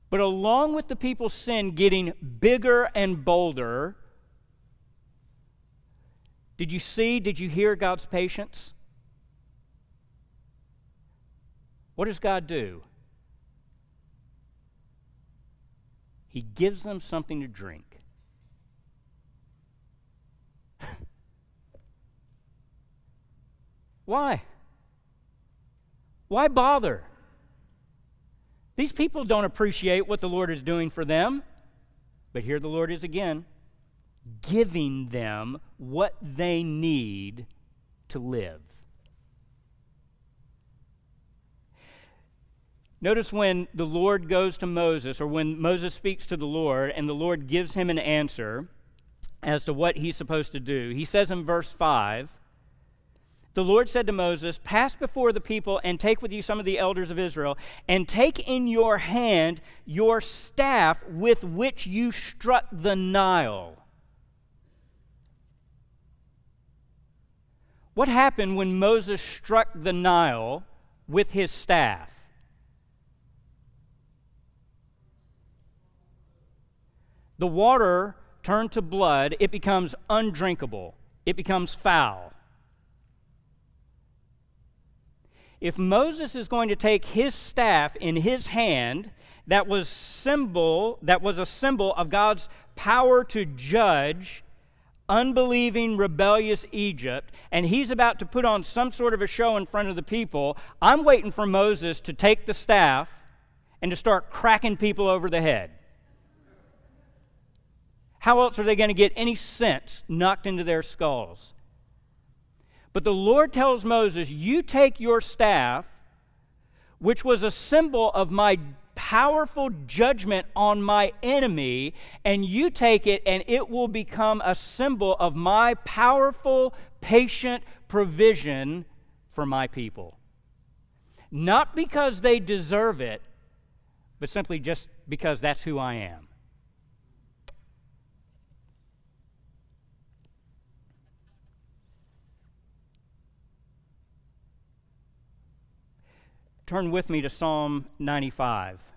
But 0.09 0.21
along 0.21 0.75
with 0.75 0.89
the 0.89 0.97
people's 0.97 1.35
sin 1.35 1.73
getting 1.73 2.13
bigger 2.41 2.89
and 2.95 3.25
bolder, 3.25 3.97
did 6.57 6.71
you 6.71 6.79
see, 6.79 7.19
did 7.21 7.39
you 7.39 7.49
hear 7.49 7.75
God's 7.75 8.07
patience? 8.07 8.75
What 11.97 12.07
does 12.07 12.19
God 12.19 12.47
do? 12.47 12.83
He 16.29 16.43
gives 16.43 16.83
them 16.83 17.01
something 17.01 17.41
to 17.41 17.49
drink. 17.49 18.01
Why? 24.05 24.43
Why 26.29 26.49
bother? 26.49 27.05
These 28.77 28.93
people 28.93 29.25
don't 29.25 29.45
appreciate 29.45 30.09
what 30.09 30.21
the 30.21 30.29
Lord 30.29 30.51
is 30.51 30.63
doing 30.63 30.91
for 30.91 31.05
them. 31.05 31.45
But 32.33 32.43
here 32.43 32.59
the 32.59 32.67
Lord 32.69 32.91
is 32.91 33.05
again 33.05 33.45
giving 34.43 35.09
them 35.09 35.61
what 35.77 36.15
they 36.21 36.63
need 36.63 37.47
to 38.09 38.19
live. 38.19 38.61
Notice 43.05 43.33
when 43.35 43.69
the 43.75 43.85
Lord 43.85 44.31
goes 44.31 44.57
to 44.59 44.67
Moses, 44.67 45.21
or 45.21 45.27
when 45.27 45.61
Moses 45.61 45.93
speaks 45.93 46.25
to 46.27 46.39
the 46.39 46.47
Lord, 46.47 46.91
and 46.91 47.07
the 47.07 47.13
Lord 47.13 47.49
gives 47.49 47.75
him 47.75 47.91
an 47.91 47.99
answer 47.99 48.67
as 49.43 49.67
to 49.67 49.75
what 49.75 49.99
he's 49.99 50.17
supposed 50.17 50.53
to 50.53 50.61
do. 50.61 50.89
He 50.89 51.05
says 51.05 51.31
in 51.31 51.45
verse 51.45 51.71
5 51.71 52.31
The 53.53 53.63
Lord 53.63 53.91
said 53.91 54.07
to 54.07 54.13
Moses, 54.13 54.59
Pass 54.65 54.97
before 54.97 55.35
the 55.35 55.41
people 55.43 55.83
and 55.85 56.01
take 56.01 56.23
with 56.23 56.33
you 56.33 56.41
some 56.41 56.59
of 56.59 56.65
the 56.65 56.79
elders 56.79 57.11
of 57.11 57.19
Israel, 57.19 57.59
and 57.87 58.09
take 58.09 58.49
in 58.49 58.67
your 58.67 58.97
hand 58.97 59.61
your 59.85 60.23
staff 60.23 60.99
with 61.07 61.45
which 61.45 61.87
you 61.87 62.11
struck 62.11 62.65
the 62.73 62.97
Nile. 62.97 63.84
What 67.95 68.09
happened 68.09 68.57
when 68.57 68.79
Moses 68.79 69.23
struck 69.23 69.69
the 69.75 69.93
Nile 69.93 70.65
with 71.09 71.31
his 71.31 71.51
staff? 71.51 72.11
The 77.39 77.47
water 77.47 78.17
turned 78.43 78.73
to 78.73 78.83
blood, 78.83 79.37
it 79.41 79.51
becomes 79.51 79.95
undrinkable, 80.11 80.95
it 81.25 81.37
becomes 81.37 81.75
foul. 81.75 82.33
If 85.61 85.79
Moses 85.79 86.35
is 86.35 86.47
going 86.47 86.69
to 86.69 86.77
take 86.77 87.05
his 87.07 87.35
staff 87.35 87.97
in 87.97 88.17
his 88.17 88.47
hand, 88.47 89.11
that 89.47 89.67
was 89.67 89.89
symbol 89.89 90.99
that 91.03 91.23
was 91.23 91.39
a 91.39 91.47
symbol 91.47 91.95
of 91.95 92.11
God's 92.11 92.49
power 92.77 93.25
to 93.25 93.45
judge 93.45 94.43
unbelieving, 95.09 95.97
rebellious 95.97 96.65
Egypt, 96.73 97.33
and 97.51 97.67
he's 97.67 97.91
about 97.91 98.19
to 98.19 98.27
put 98.27 98.45
on 98.45 98.63
some 98.63 98.91
sort 98.91 99.15
of 99.15 99.21
a 99.21 99.27
show 99.27 99.57
in 99.57 99.67
front 99.67 99.89
of 99.89 99.97
the 99.97 100.03
people, 100.03 100.57
I'm 100.81 101.05
waiting 101.05 101.31
for 101.31 101.47
Moses 101.47 102.01
to 102.01 102.13
take 102.13 102.47
the 102.47 102.55
staff 102.55 103.09
and 103.83 103.91
to 103.91 103.97
start 103.97 104.31
cracking 104.31 104.77
people 104.77 105.09
over 105.09 105.29
the 105.29 105.41
head. 105.41 105.71
How 108.21 108.41
else 108.41 108.59
are 108.59 108.63
they 108.63 108.77
going 108.77 108.89
to 108.89 108.95
get 108.95 109.13
any 109.17 109.35
sense 109.35 110.03
knocked 110.09 110.47
into 110.47 110.65
their 110.65 110.83
skulls? 110.83 111.53
But 112.95 113.05
the 113.05 113.13
Lord 113.13 113.53
tells 113.53 113.85
Moses, 113.85 114.31
You 114.31 114.63
take 114.63 114.99
your 115.01 115.21
staff, 115.21 115.85
which 116.99 117.25
was 117.25 117.43
a 117.43 117.51
symbol 117.51 118.11
of 118.13 118.31
my 118.31 118.59
powerful 119.05 119.69
judgment 119.87 120.47
on 120.57 120.83
my 120.83 121.13
enemy, 121.23 121.93
and 122.25 122.43
you 122.43 122.71
take 122.71 123.07
it, 123.07 123.23
and 123.27 123.45
it 123.47 123.69
will 123.69 123.87
become 123.87 124.41
a 124.43 124.55
symbol 124.55 125.15
of 125.21 125.37
my 125.37 125.75
powerful, 125.85 126.73
patient 127.03 127.63
provision 127.87 128.83
for 129.35 129.45
my 129.45 129.67
people. 129.67 130.17
Not 131.31 131.77
because 131.77 132.23
they 132.23 132.41
deserve 132.41 133.03
it, 133.03 133.21
but 134.21 134.31
simply 134.31 134.59
just 134.59 134.89
because 135.07 135.39
that's 135.39 135.63
who 135.63 135.79
I 135.79 135.95
am. 135.97 136.27
Turn 146.65 146.91
with 146.91 147.11
me 147.11 147.21
to 147.21 147.29
Psalm 147.29 147.85
95. 147.99 148.94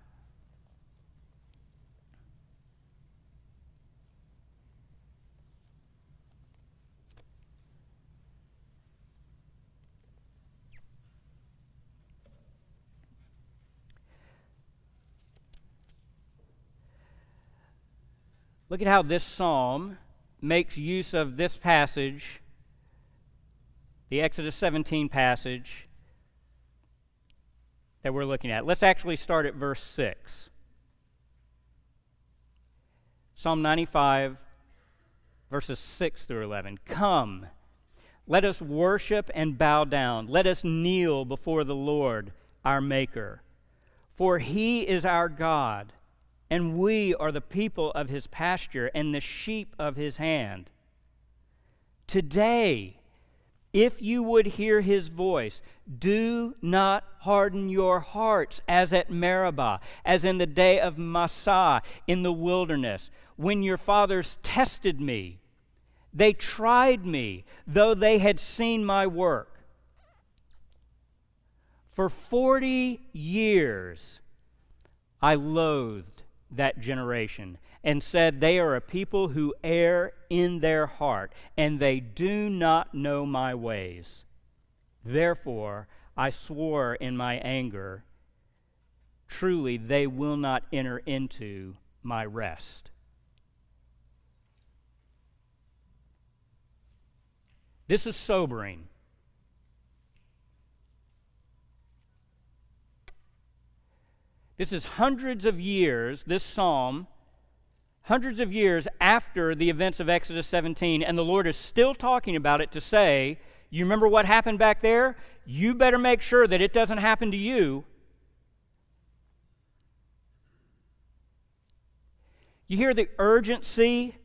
Look 18.70 18.82
at 18.82 18.88
how 18.88 19.02
this 19.02 19.24
psalm 19.24 19.98
makes 20.42 20.78
use 20.78 21.14
of 21.14 21.38
this 21.38 21.58
passage, 21.58 22.42
the 24.10 24.22
Exodus 24.22 24.56
17 24.56 25.08
passage, 25.10 25.88
that 28.04 28.14
we're 28.14 28.26
looking 28.26 28.52
at. 28.52 28.66
Let's 28.66 28.84
actually 28.84 29.16
start 29.16 29.46
at 29.46 29.56
verse 29.56 29.82
6. 29.84 30.50
Psalm 33.36 33.62
95, 33.62 34.38
verses 35.50 35.80
6 35.80 36.26
through 36.26 36.44
11. 36.44 36.80
Come, 36.86 37.46
let 38.26 38.44
us 38.44 38.62
worship 38.62 39.30
and 39.34 39.58
bow 39.58 39.86
down. 39.86 40.28
Let 40.28 40.46
us 40.46 40.64
kneel 40.64 41.24
before 41.24 41.64
the 41.64 41.76
Lord, 41.76 42.34
our 42.66 42.82
Maker. 42.82 43.42
For 44.16 44.40
he 44.40 44.82
is 44.82 45.06
our 45.06 45.30
God, 45.30 45.94
and 46.50 46.78
we 46.78 47.14
are 47.16 47.32
the 47.32 47.42
people 47.42 47.92
of 47.92 48.10
his 48.10 48.28
pasture 48.28 48.90
and 48.94 49.14
the 49.14 49.20
sheep 49.20 49.76
of 49.78 49.96
his 49.96 50.18
hand. 50.18 50.70
Today, 52.08 52.98
if 53.74 54.02
you 54.02 54.24
would 54.24 54.48
hear 54.48 54.82
his 54.82 55.10
voice, 55.10 55.62
do 56.00 56.56
not 56.62 57.04
harden 57.20 57.70
your 57.70 58.00
hearts 58.00 58.62
as 58.68 58.94
at 58.94 59.12
Meribah, 59.12 59.82
as 60.06 60.24
in 60.24 60.38
the 60.38 60.48
day 60.48 60.80
of 60.80 60.98
Massah 60.98 61.82
in 62.08 62.24
the 62.24 62.32
wilderness, 62.32 63.12
when 63.36 63.62
your 63.62 63.78
fathers 63.78 64.38
tested 64.42 65.02
me. 65.02 65.40
They 66.14 66.34
tried 66.34 67.06
me, 67.06 67.46
though 67.68 67.94
they 67.94 68.18
had 68.20 68.40
seen 68.40 68.86
my 68.86 69.06
work. 69.06 69.54
For 71.92 72.10
40 72.10 73.02
years, 73.12 74.22
I 75.22 75.36
loathed 75.36 76.24
that 76.52 76.80
generation 76.80 77.58
and 77.84 78.04
said, 78.04 78.42
They 78.42 78.60
are 78.60 78.76
a 78.76 78.82
people 78.82 79.30
who 79.30 79.54
err 79.64 80.14
in 80.30 80.60
their 80.60 80.88
heart, 80.88 81.34
and 81.56 81.80
they 81.80 82.00
do 82.00 82.50
not 82.50 82.94
know 82.94 83.26
my 83.26 83.56
ways. 83.56 84.26
Therefore, 85.04 85.88
I 86.16 86.30
swore 86.30 86.96
in 86.96 87.16
my 87.16 87.36
anger, 87.36 88.04
Truly, 89.28 89.78
they 89.78 90.08
will 90.08 90.38
not 90.38 90.64
enter 90.72 91.00
into 91.00 91.76
my 92.02 92.26
rest. 92.26 92.92
This 97.88 98.08
is 98.08 98.16
sobering. 98.16 98.88
This 104.58 104.74
is 104.74 104.86
hundreds 104.86 105.46
of 105.46 105.60
years, 105.60 106.24
this 106.24 106.44
psalm, 106.44 107.06
hundreds 108.02 108.40
of 108.40 108.52
years 108.52 108.88
after 109.00 109.54
the 109.54 109.70
events 109.70 110.00
of 110.00 110.10
Exodus 110.10 110.48
17, 110.48 111.04
and 111.04 111.16
the 111.16 111.24
Lord 111.24 111.46
is 111.46 111.56
still 111.56 111.94
talking 111.94 112.36
about 112.36 112.60
it 112.60 112.72
to 112.72 112.82
say, 112.82 113.38
You 113.70 113.86
remember 113.86 114.08
what 114.08 114.26
happened 114.26 114.58
back 114.58 114.82
there? 114.82 115.16
You 115.46 115.76
better 115.76 116.00
make 116.00 116.22
sure 116.22 116.48
that 116.48 116.60
it 116.60 116.74
doesn't 116.74 116.98
happen 116.98 117.30
to 117.30 117.38
you. 117.38 117.86
You 122.68 122.78
hear 122.78 122.96
the 122.96 123.10
urgency 123.20 124.16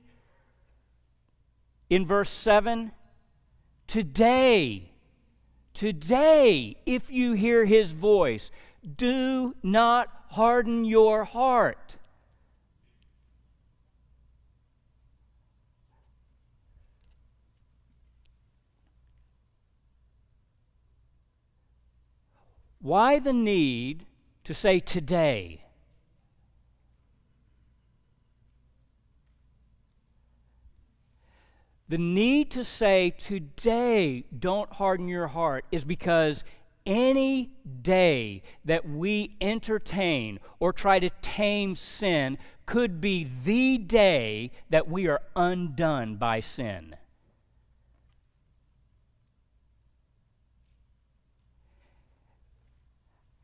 in 1.90 2.07
verse 2.07 2.31
7? 2.31 2.90
Today, 3.87 4.92
today, 5.75 6.77
if 6.87 7.11
you 7.11 7.35
hear 7.35 7.66
his 7.66 7.92
voice, 7.92 8.51
do 8.97 9.55
not 9.62 10.21
harden 10.33 10.83
your 10.83 11.25
heart. 11.25 11.97
Why 22.81 23.18
the 23.18 23.35
need 23.35 24.07
to 24.45 24.55
say 24.55 24.81
today? 24.81 25.66
The 31.90 31.99
need 31.99 32.51
to 32.53 32.64
say, 32.64 33.11
today, 33.11 34.25
don't 34.37 34.73
harden 34.73 35.09
your 35.09 35.29
heart, 35.29 35.66
is 35.71 35.85
because 35.85 36.42
any 36.87 37.53
day 37.83 38.42
that 38.64 38.88
we 38.88 39.37
entertain 39.40 40.38
or 40.59 40.73
try 40.73 40.99
to 40.99 41.11
tame 41.21 41.75
sin 41.75 42.38
could 42.66 43.01
be 43.01 43.29
the 43.45 43.79
day 43.79 44.51
that 44.71 44.88
we 44.88 45.09
are 45.09 45.21
undone 45.35 46.16
by 46.16 46.40
sin. 46.40 46.97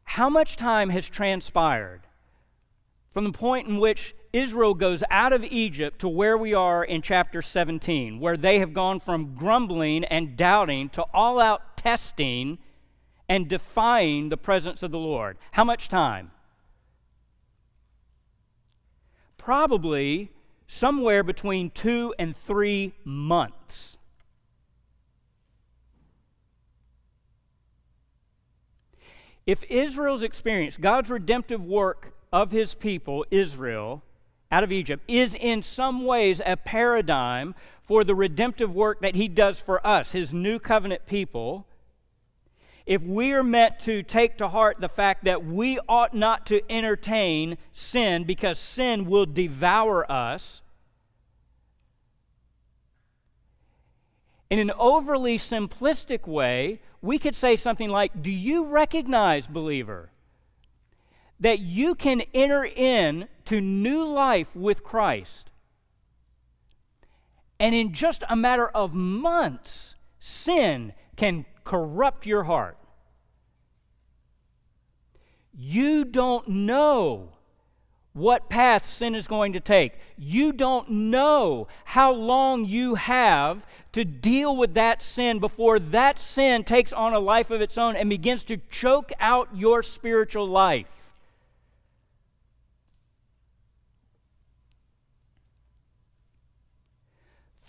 How 0.04 0.28
much 0.28 0.56
time 0.56 0.90
has 0.90 1.08
transpired 1.08 2.00
from 3.12 3.24
the 3.24 3.32
point 3.32 3.68
in 3.68 3.78
which 3.78 4.14
Israel 4.32 4.74
goes 4.74 5.02
out 5.10 5.32
of 5.32 5.44
Egypt 5.44 6.00
to 6.00 6.08
where 6.08 6.36
we 6.36 6.54
are 6.54 6.84
in 6.84 7.02
chapter 7.02 7.42
17, 7.42 8.20
where 8.20 8.36
they 8.36 8.58
have 8.58 8.74
gone 8.74 9.00
from 9.00 9.34
grumbling 9.34 10.04
and 10.04 10.36
doubting 10.36 10.88
to 10.90 11.04
all 11.14 11.40
out 11.40 11.76
testing 11.76 12.58
and 13.28 13.48
defying 13.48 14.28
the 14.28 14.36
presence 14.36 14.82
of 14.82 14.90
the 14.90 14.98
Lord. 14.98 15.36
How 15.52 15.64
much 15.64 15.88
time? 15.88 16.30
Probably 19.36 20.30
somewhere 20.66 21.22
between 21.22 21.70
two 21.70 22.14
and 22.18 22.36
three 22.36 22.94
months. 23.04 23.96
If 29.46 29.64
Israel's 29.70 30.22
experience, 30.22 30.76
God's 30.76 31.08
redemptive 31.08 31.64
work 31.64 32.12
of 32.32 32.50
his 32.50 32.74
people, 32.74 33.24
Israel, 33.30 34.02
out 34.50 34.64
of 34.64 34.72
Egypt 34.72 35.02
is 35.08 35.34
in 35.34 35.62
some 35.62 36.04
ways 36.04 36.40
a 36.44 36.56
paradigm 36.56 37.54
for 37.82 38.04
the 38.04 38.14
redemptive 38.14 38.74
work 38.74 39.00
that 39.00 39.14
he 39.14 39.28
does 39.28 39.60
for 39.60 39.86
us, 39.86 40.12
his 40.12 40.34
new 40.34 40.58
covenant 40.58 41.06
people. 41.06 41.66
If 42.88 43.02
we 43.02 43.34
are 43.34 43.42
meant 43.42 43.80
to 43.80 44.02
take 44.02 44.38
to 44.38 44.48
heart 44.48 44.80
the 44.80 44.88
fact 44.88 45.24
that 45.24 45.44
we 45.44 45.78
ought 45.90 46.14
not 46.14 46.46
to 46.46 46.62
entertain 46.72 47.58
sin 47.70 48.24
because 48.24 48.58
sin 48.58 49.04
will 49.04 49.26
devour 49.26 50.10
us, 50.10 50.62
in 54.48 54.58
an 54.58 54.70
overly 54.78 55.36
simplistic 55.36 56.26
way, 56.26 56.80
we 57.02 57.18
could 57.18 57.34
say 57.34 57.56
something 57.56 57.90
like 57.90 58.22
Do 58.22 58.30
you 58.30 58.64
recognize, 58.64 59.46
believer, 59.46 60.08
that 61.38 61.58
you 61.58 61.94
can 61.94 62.22
enter 62.32 62.64
in 62.64 63.28
to 63.44 63.60
new 63.60 64.02
life 64.02 64.56
with 64.56 64.82
Christ. 64.82 65.50
And 67.60 67.74
in 67.74 67.92
just 67.92 68.24
a 68.30 68.34
matter 68.34 68.68
of 68.68 68.94
months, 68.94 69.94
sin 70.18 70.94
can 71.16 71.44
corrupt 71.64 72.24
your 72.24 72.44
heart. 72.44 72.77
You 75.60 76.04
don't 76.04 76.46
know 76.46 77.30
what 78.12 78.48
path 78.48 78.88
sin 78.88 79.16
is 79.16 79.26
going 79.26 79.54
to 79.54 79.60
take. 79.60 79.94
You 80.16 80.52
don't 80.52 80.88
know 80.88 81.66
how 81.84 82.12
long 82.12 82.64
you 82.64 82.94
have 82.94 83.66
to 83.90 84.04
deal 84.04 84.56
with 84.56 84.74
that 84.74 85.02
sin 85.02 85.40
before 85.40 85.80
that 85.80 86.20
sin 86.20 86.62
takes 86.62 86.92
on 86.92 87.12
a 87.12 87.18
life 87.18 87.50
of 87.50 87.60
its 87.60 87.76
own 87.76 87.96
and 87.96 88.08
begins 88.08 88.44
to 88.44 88.58
choke 88.70 89.10
out 89.18 89.48
your 89.52 89.82
spiritual 89.82 90.46
life. 90.46 90.86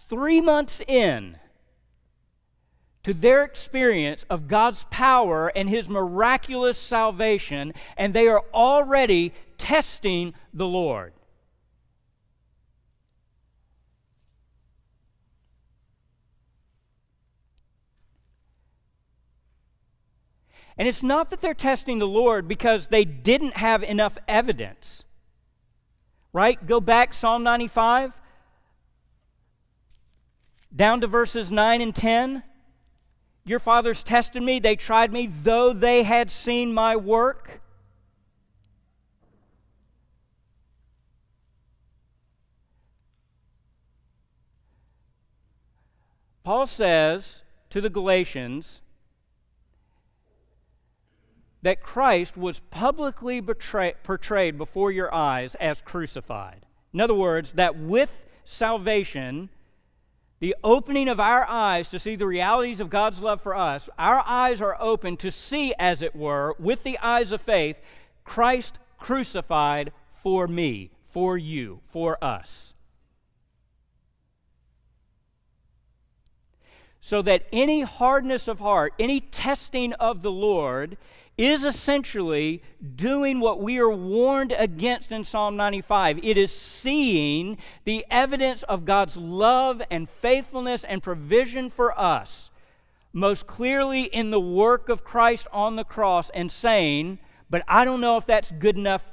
three 0.09 0.41
months 0.41 0.81
in 0.87 1.38
to 3.03 3.13
their 3.13 3.43
experience 3.43 4.25
of 4.29 4.47
God's 4.47 4.85
power 4.89 5.51
and 5.55 5.69
His 5.69 5.87
miraculous 5.89 6.77
salvation, 6.77 7.73
and 7.97 8.13
they 8.13 8.27
are 8.27 8.43
already 8.53 9.33
testing 9.57 10.33
the 10.53 10.67
Lord. 10.67 11.13
And 20.77 20.87
it's 20.87 21.03
not 21.03 21.29
that 21.29 21.41
they're 21.41 21.53
testing 21.53 21.99
the 21.99 22.07
Lord 22.07 22.47
because 22.47 22.87
they 22.87 23.03
didn't 23.03 23.57
have 23.57 23.83
enough 23.83 24.17
evidence. 24.29 25.03
Right? 26.31 26.65
Go 26.65 26.79
back, 26.79 27.13
Psalm 27.13 27.43
95 27.43 28.13
down 30.75 31.01
to 31.01 31.07
verses 31.07 31.49
9 31.49 31.81
and 31.81 31.95
10. 31.95 32.43
Your 33.49 33.57
fathers 33.57 34.03
tested 34.03 34.43
me, 34.43 34.59
they 34.59 34.75
tried 34.75 35.11
me, 35.11 35.25
though 35.25 35.73
they 35.73 36.03
had 36.03 36.29
seen 36.29 36.71
my 36.71 36.95
work. 36.95 37.61
Paul 46.43 46.67
says 46.67 47.41
to 47.71 47.81
the 47.81 47.89
Galatians 47.89 48.83
that 51.63 51.81
Christ 51.81 52.37
was 52.37 52.59
publicly 52.69 53.39
betray- 53.39 53.95
portrayed 54.03 54.59
before 54.59 54.91
your 54.91 55.11
eyes 55.11 55.55
as 55.55 55.81
crucified. 55.81 56.67
In 56.93 57.01
other 57.01 57.15
words, 57.15 57.53
that 57.53 57.75
with 57.75 58.25
salvation, 58.45 59.49
the 60.39 60.55
opening 60.63 61.09
of 61.09 61.19
our 61.19 61.45
eyes 61.47 61.89
to 61.89 61.99
see 61.99 62.15
the 62.15 62.27
realities 62.27 62.79
of 62.79 62.89
God's 62.89 63.19
love 63.19 63.41
for 63.41 63.55
us, 63.55 63.89
our 63.97 64.23
eyes 64.25 64.61
are 64.61 64.77
open 64.79 65.17
to 65.17 65.31
see, 65.31 65.73
as 65.77 66.01
it 66.01 66.15
were, 66.15 66.55
with 66.59 66.83
the 66.83 66.97
eyes 66.99 67.31
of 67.31 67.41
faith, 67.41 67.77
Christ 68.23 68.79
crucified 68.97 69.91
for 70.23 70.47
me, 70.47 70.91
for 71.09 71.37
you, 71.37 71.81
for 71.91 72.23
us. 72.23 72.73
so 77.01 77.23
that 77.23 77.43
any 77.51 77.81
hardness 77.81 78.47
of 78.47 78.59
heart, 78.59 78.93
any 78.99 79.19
testing 79.19 79.93
of 79.93 80.21
the 80.21 80.31
Lord, 80.31 80.95
is 81.39 81.63
essentially 81.63 82.61
doing 82.97 83.39
what 83.39 83.61
we 83.61 83.79
are 83.79 83.89
warned 83.89 84.53
against 84.57 85.09
in 85.09 85.23
Psalm 85.23 85.55
95. 85.55 86.19
It 86.21 86.35
is 86.37 86.51
seeing 86.51 87.57
the 87.85 88.05
evidence 88.11 88.61
of 88.63 88.83
God's 88.83 89.15
love 89.15 89.81
and 89.89 90.09
faithfulness 90.09 90.83
and 90.83 91.01
provision 91.01 91.69
for 91.69 91.97
us 91.97 92.49
most 93.13 93.47
clearly 93.47 94.03
in 94.03 94.31
the 94.31 94.39
work 94.39 94.89
of 94.89 95.05
Christ 95.05 95.47
on 95.53 95.77
the 95.77 95.85
cross 95.85 96.29
and 96.31 96.51
saying, 96.51 97.19
but 97.49 97.63
I 97.69 97.85
don't 97.85 98.01
know 98.01 98.17
if 98.17 98.25
that's 98.25 98.51
good 98.51 98.77
enough 98.77 99.03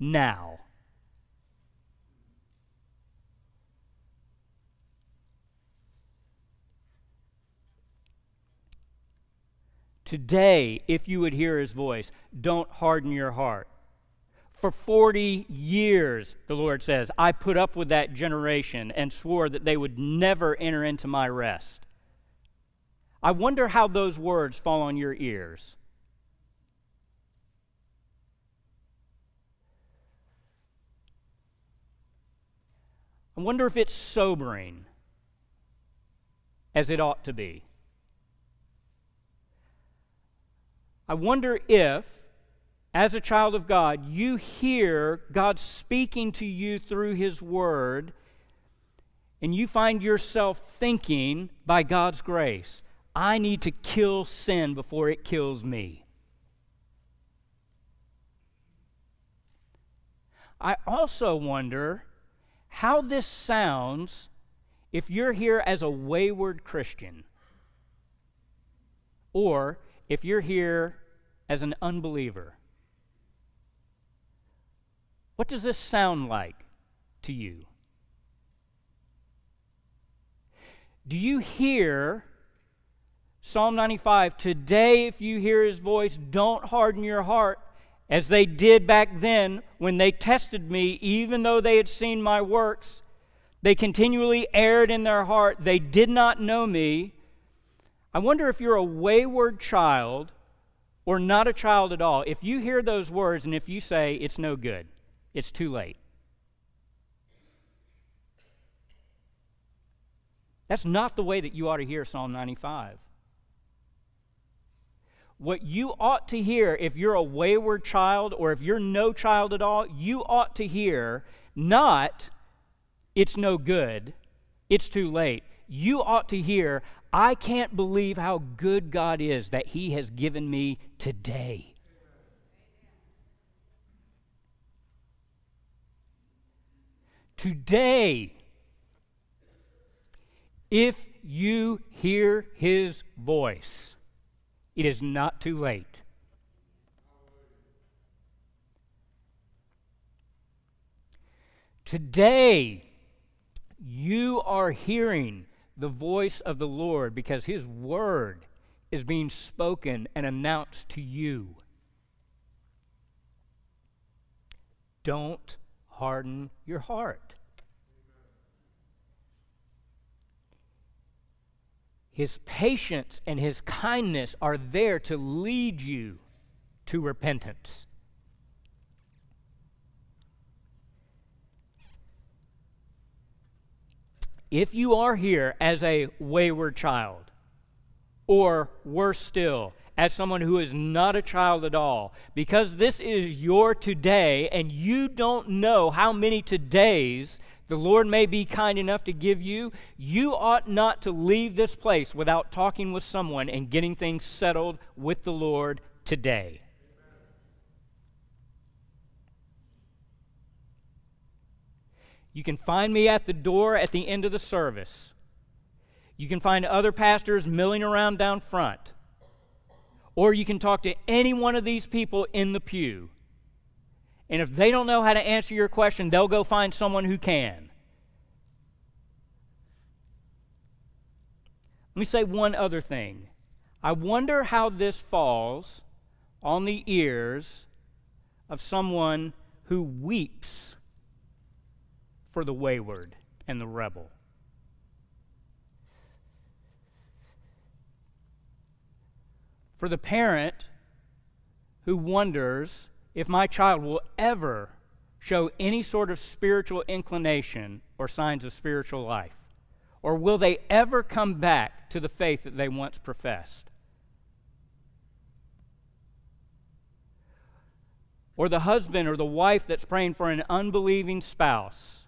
now. 0.00 0.60
Today, 10.08 10.80
if 10.88 11.06
you 11.06 11.20
would 11.20 11.34
hear 11.34 11.58
his 11.58 11.72
voice, 11.72 12.10
don't 12.40 12.70
harden 12.70 13.12
your 13.12 13.32
heart. 13.32 13.68
For 14.54 14.70
40 14.70 15.44
years, 15.50 16.34
the 16.46 16.56
Lord 16.56 16.82
says, 16.82 17.10
I 17.18 17.30
put 17.30 17.58
up 17.58 17.76
with 17.76 17.90
that 17.90 18.14
generation 18.14 18.90
and 18.92 19.12
swore 19.12 19.50
that 19.50 19.66
they 19.66 19.76
would 19.76 19.98
never 19.98 20.56
enter 20.56 20.82
into 20.82 21.06
my 21.06 21.28
rest. 21.28 21.84
I 23.22 23.32
wonder 23.32 23.68
how 23.68 23.86
those 23.86 24.18
words 24.18 24.58
fall 24.58 24.80
on 24.80 24.96
your 24.96 25.12
ears. 25.12 25.76
I 33.36 33.42
wonder 33.42 33.66
if 33.66 33.76
it's 33.76 33.92
sobering 33.92 34.86
as 36.74 36.88
it 36.88 36.98
ought 36.98 37.24
to 37.24 37.34
be. 37.34 37.67
I 41.08 41.14
wonder 41.14 41.58
if, 41.68 42.04
as 42.92 43.14
a 43.14 43.20
child 43.20 43.54
of 43.54 43.66
God, 43.66 44.04
you 44.06 44.36
hear 44.36 45.20
God 45.32 45.58
speaking 45.58 46.32
to 46.32 46.44
you 46.44 46.78
through 46.78 47.14
His 47.14 47.40
Word, 47.40 48.12
and 49.40 49.54
you 49.54 49.66
find 49.66 50.02
yourself 50.02 50.58
thinking, 50.78 51.48
by 51.64 51.82
God's 51.82 52.20
grace, 52.20 52.82
I 53.16 53.38
need 53.38 53.62
to 53.62 53.70
kill 53.70 54.24
sin 54.24 54.74
before 54.74 55.08
it 55.08 55.24
kills 55.24 55.64
me. 55.64 56.04
I 60.60 60.76
also 60.86 61.36
wonder 61.36 62.04
how 62.68 63.00
this 63.00 63.26
sounds 63.26 64.28
if 64.92 65.08
you're 65.08 65.32
here 65.32 65.62
as 65.64 65.82
a 65.82 65.90
wayward 65.90 66.64
Christian 66.64 67.24
or 69.32 69.78
if 70.08 70.24
you're 70.24 70.40
here 70.40 70.96
as 71.48 71.62
an 71.62 71.74
unbeliever, 71.80 72.54
what 75.36 75.48
does 75.48 75.62
this 75.62 75.78
sound 75.78 76.28
like 76.28 76.64
to 77.22 77.32
you? 77.32 77.66
Do 81.06 81.16
you 81.16 81.38
hear 81.38 82.24
Psalm 83.40 83.76
95 83.76 84.36
Today, 84.36 85.06
if 85.06 85.20
you 85.20 85.40
hear 85.40 85.64
his 85.64 85.78
voice, 85.78 86.18
don't 86.30 86.66
harden 86.66 87.02
your 87.02 87.22
heart 87.22 87.58
as 88.10 88.28
they 88.28 88.46
did 88.46 88.86
back 88.86 89.20
then 89.20 89.62
when 89.78 89.98
they 89.98 90.10
tested 90.10 90.70
me, 90.70 90.98
even 91.00 91.42
though 91.42 91.60
they 91.60 91.76
had 91.76 91.88
seen 91.88 92.22
my 92.22 92.42
works. 92.42 93.02
They 93.62 93.74
continually 93.74 94.46
erred 94.52 94.90
in 94.90 95.02
their 95.02 95.24
heart. 95.24 95.58
They 95.60 95.78
did 95.78 96.08
not 96.08 96.40
know 96.40 96.66
me. 96.66 97.14
I 98.12 98.18
wonder 98.18 98.48
if 98.48 98.60
you're 98.60 98.74
a 98.74 98.82
wayward 98.82 99.60
child 99.60 100.32
or 101.04 101.18
not 101.18 101.48
a 101.48 101.52
child 101.52 101.92
at 101.92 102.02
all. 102.02 102.24
If 102.26 102.38
you 102.42 102.58
hear 102.58 102.82
those 102.82 103.10
words 103.10 103.44
and 103.44 103.54
if 103.54 103.68
you 103.68 103.80
say, 103.80 104.14
it's 104.14 104.38
no 104.38 104.56
good, 104.56 104.86
it's 105.34 105.50
too 105.50 105.70
late. 105.70 105.96
That's 110.68 110.84
not 110.84 111.16
the 111.16 111.22
way 111.22 111.40
that 111.40 111.54
you 111.54 111.68
ought 111.68 111.78
to 111.78 111.84
hear 111.84 112.04
Psalm 112.04 112.32
95. 112.32 112.98
What 115.38 115.62
you 115.62 115.94
ought 115.98 116.28
to 116.28 116.42
hear 116.42 116.76
if 116.78 116.96
you're 116.96 117.14
a 117.14 117.22
wayward 117.22 117.84
child 117.84 118.34
or 118.36 118.52
if 118.52 118.60
you're 118.60 118.80
no 118.80 119.12
child 119.12 119.54
at 119.54 119.62
all, 119.62 119.86
you 119.86 120.20
ought 120.24 120.56
to 120.56 120.66
hear 120.66 121.24
not, 121.54 122.28
it's 123.14 123.36
no 123.36 123.56
good, 123.56 124.12
it's 124.68 124.88
too 124.88 125.10
late. 125.10 125.42
You 125.68 126.02
ought 126.02 126.28
to 126.30 126.40
hear, 126.40 126.82
I 127.12 127.34
can't 127.34 127.74
believe 127.74 128.18
how 128.18 128.42
good 128.56 128.90
God 128.90 129.20
is 129.20 129.50
that 129.50 129.68
He 129.68 129.92
has 129.92 130.10
given 130.10 130.50
me 130.50 130.78
today. 130.98 131.74
Today, 137.36 138.34
if 140.70 141.06
you 141.22 141.80
hear 141.88 142.46
His 142.54 143.02
voice, 143.16 143.96
it 144.76 144.84
is 144.84 145.00
not 145.00 145.40
too 145.40 145.56
late. 145.56 146.02
Today, 151.84 152.84
you 153.78 154.42
are 154.42 154.72
hearing 154.72 155.46
the 155.78 155.88
voice 155.88 156.40
of 156.40 156.58
the 156.58 156.68
Lord 156.68 157.14
because 157.14 157.44
His 157.44 157.66
word 157.66 158.44
is 158.90 159.04
being 159.04 159.30
spoken 159.30 160.08
and 160.14 160.26
announced 160.26 160.88
to 160.90 161.00
you. 161.00 161.56
Don't 165.04 165.56
harden 165.88 166.50
your 166.66 166.80
heart. 166.80 167.34
His 172.10 172.38
patience 172.44 173.20
and 173.26 173.38
His 173.38 173.60
kindness 173.60 174.34
are 174.42 174.58
there 174.58 174.98
to 175.00 175.16
lead 175.16 175.80
you 175.80 176.18
to 176.86 177.00
repentance. 177.00 177.87
If 184.50 184.72
you 184.72 184.94
are 184.94 185.16
here 185.16 185.54
as 185.60 185.82
a 185.82 186.08
wayward 186.18 186.74
child, 186.74 187.30
or 188.26 188.70
worse 188.84 189.18
still, 189.18 189.74
as 189.96 190.12
someone 190.12 190.40
who 190.40 190.58
is 190.58 190.72
not 190.72 191.16
a 191.16 191.22
child 191.22 191.64
at 191.64 191.74
all, 191.74 192.14
because 192.34 192.76
this 192.76 192.98
is 193.00 193.32
your 193.32 193.74
today 193.74 194.48
and 194.48 194.72
you 194.72 195.08
don't 195.08 195.48
know 195.48 195.90
how 195.90 196.12
many 196.12 196.40
todays 196.42 197.38
the 197.66 197.76
Lord 197.76 198.06
may 198.06 198.24
be 198.24 198.46
kind 198.46 198.78
enough 198.78 199.04
to 199.04 199.12
give 199.12 199.42
you, 199.42 199.72
you 199.98 200.34
ought 200.34 200.68
not 200.68 201.02
to 201.02 201.10
leave 201.10 201.54
this 201.54 201.76
place 201.76 202.14
without 202.14 202.50
talking 202.50 202.92
with 202.92 203.02
someone 203.02 203.50
and 203.50 203.68
getting 203.68 203.94
things 203.94 204.24
settled 204.24 204.78
with 204.96 205.24
the 205.24 205.32
Lord 205.32 205.82
today. 206.06 206.62
You 212.32 212.42
can 212.42 212.56
find 212.56 212.92
me 212.92 213.08
at 213.08 213.26
the 213.26 213.32
door 213.32 213.76
at 213.76 213.92
the 213.92 214.06
end 214.06 214.24
of 214.24 214.32
the 214.32 214.38
service. 214.38 215.12
You 216.16 216.28
can 216.28 216.40
find 216.40 216.64
other 216.64 216.92
pastors 216.92 217.46
milling 217.46 217.82
around 217.82 218.18
down 218.18 218.40
front. 218.40 218.80
Or 220.14 220.34
you 220.34 220.44
can 220.44 220.58
talk 220.58 220.82
to 220.82 220.94
any 221.06 221.32
one 221.32 221.54
of 221.54 221.64
these 221.64 221.86
people 221.86 222.26
in 222.32 222.52
the 222.52 222.60
pew. 222.60 223.10
And 224.28 224.42
if 224.42 224.54
they 224.54 224.70
don't 224.70 224.86
know 224.86 225.02
how 225.02 225.14
to 225.14 225.26
answer 225.26 225.54
your 225.54 225.68
question, 225.68 226.10
they'll 226.10 226.28
go 226.28 226.44
find 226.44 226.74
someone 226.74 227.04
who 227.04 227.18
can. 227.18 227.70
Let 231.94 232.00
me 232.00 232.04
say 232.04 232.24
one 232.24 232.54
other 232.54 232.80
thing. 232.80 233.28
I 233.82 233.92
wonder 233.92 234.44
how 234.44 234.70
this 234.70 235.00
falls 235.00 235.82
on 236.42 236.64
the 236.64 236.82
ears 236.86 237.66
of 238.50 238.60
someone 238.60 239.32
who 239.64 239.82
weeps 239.82 240.74
for 242.38 242.44
the 242.44 242.54
wayward 242.54 243.16
and 243.48 243.60
the 243.60 243.66
rebel. 243.66 244.12
For 249.76 249.88
the 249.88 249.98
parent 249.98 250.54
who 251.84 251.96
wonders 251.96 252.90
if 253.12 253.28
my 253.28 253.48
child 253.48 253.82
will 253.82 254.02
ever 254.16 254.68
show 255.18 255.50
any 255.58 255.82
sort 255.82 256.12
of 256.12 256.20
spiritual 256.20 256.84
inclination 256.86 257.82
or 257.98 258.06
signs 258.06 258.44
of 258.44 258.52
spiritual 258.52 259.02
life, 259.02 259.34
or 260.00 260.14
will 260.14 260.38
they 260.38 260.58
ever 260.70 261.02
come 261.02 261.34
back 261.34 261.90
to 261.90 261.98
the 261.98 262.08
faith 262.08 262.44
that 262.44 262.56
they 262.56 262.68
once 262.68 262.98
professed. 262.98 263.68
Or 268.36 268.48
the 268.48 268.60
husband 268.60 269.08
or 269.08 269.16
the 269.16 269.24
wife 269.24 269.66
that's 269.66 269.84
praying 269.84 270.14
for 270.14 270.30
an 270.30 270.44
unbelieving 270.48 271.20
spouse 271.20 272.04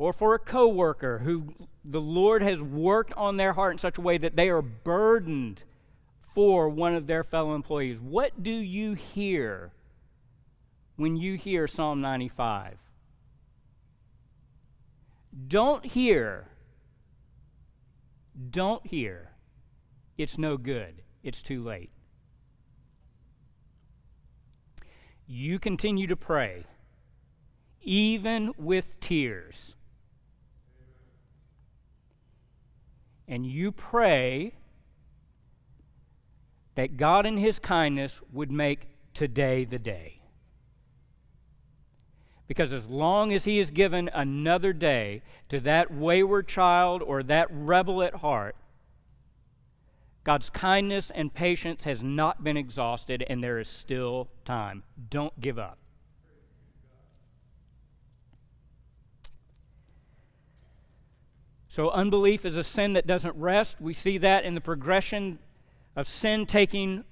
or 0.00 0.14
for 0.14 0.34
a 0.34 0.38
coworker 0.38 1.18
who 1.18 1.52
the 1.84 2.00
Lord 2.00 2.42
has 2.42 2.62
worked 2.62 3.12
on 3.18 3.36
their 3.36 3.52
heart 3.52 3.72
in 3.72 3.78
such 3.78 3.98
a 3.98 4.00
way 4.00 4.16
that 4.16 4.34
they 4.34 4.48
are 4.48 4.62
burdened 4.62 5.62
for 6.34 6.70
one 6.70 6.94
of 6.94 7.06
their 7.06 7.22
fellow 7.22 7.54
employees. 7.54 8.00
What 8.00 8.42
do 8.42 8.50
you 8.50 8.94
hear 8.94 9.72
when 10.96 11.18
you 11.18 11.34
hear 11.34 11.68
Psalm 11.68 12.00
95? 12.00 12.78
Don't 15.48 15.84
hear, 15.84 16.48
don't 18.50 18.86
hear, 18.86 19.32
it's 20.16 20.38
no 20.38 20.56
good, 20.56 21.02
it's 21.22 21.42
too 21.42 21.62
late. 21.62 21.92
You 25.26 25.58
continue 25.58 26.06
to 26.06 26.16
pray, 26.16 26.64
even 27.82 28.54
with 28.56 28.98
tears. 29.00 29.74
And 33.30 33.46
you 33.46 33.70
pray 33.70 34.54
that 36.74 36.96
God 36.96 37.26
in 37.26 37.38
His 37.38 37.60
kindness 37.60 38.20
would 38.32 38.50
make 38.50 38.88
today 39.14 39.64
the 39.64 39.78
day. 39.78 40.20
Because 42.48 42.72
as 42.72 42.88
long 42.88 43.32
as 43.32 43.44
He 43.44 43.58
has 43.58 43.70
given 43.70 44.10
another 44.12 44.72
day 44.72 45.22
to 45.48 45.60
that 45.60 45.94
wayward 45.94 46.48
child 46.48 47.02
or 47.02 47.22
that 47.22 47.46
rebel 47.52 48.02
at 48.02 48.16
heart, 48.16 48.56
God's 50.24 50.50
kindness 50.50 51.12
and 51.14 51.32
patience 51.32 51.84
has 51.84 52.02
not 52.02 52.42
been 52.42 52.56
exhausted, 52.56 53.24
and 53.30 53.42
there 53.42 53.60
is 53.60 53.68
still 53.68 54.28
time. 54.44 54.82
Don't 55.08 55.40
give 55.40 55.58
up. 55.58 55.78
So, 61.70 61.88
unbelief 61.90 62.44
is 62.44 62.56
a 62.56 62.64
sin 62.64 62.94
that 62.94 63.06
doesn't 63.06 63.36
rest. 63.36 63.80
We 63.80 63.94
see 63.94 64.18
that 64.18 64.44
in 64.44 64.56
the 64.56 64.60
progression 64.60 65.38
of 65.94 66.08
sin 66.08 66.44
taking 66.44 67.04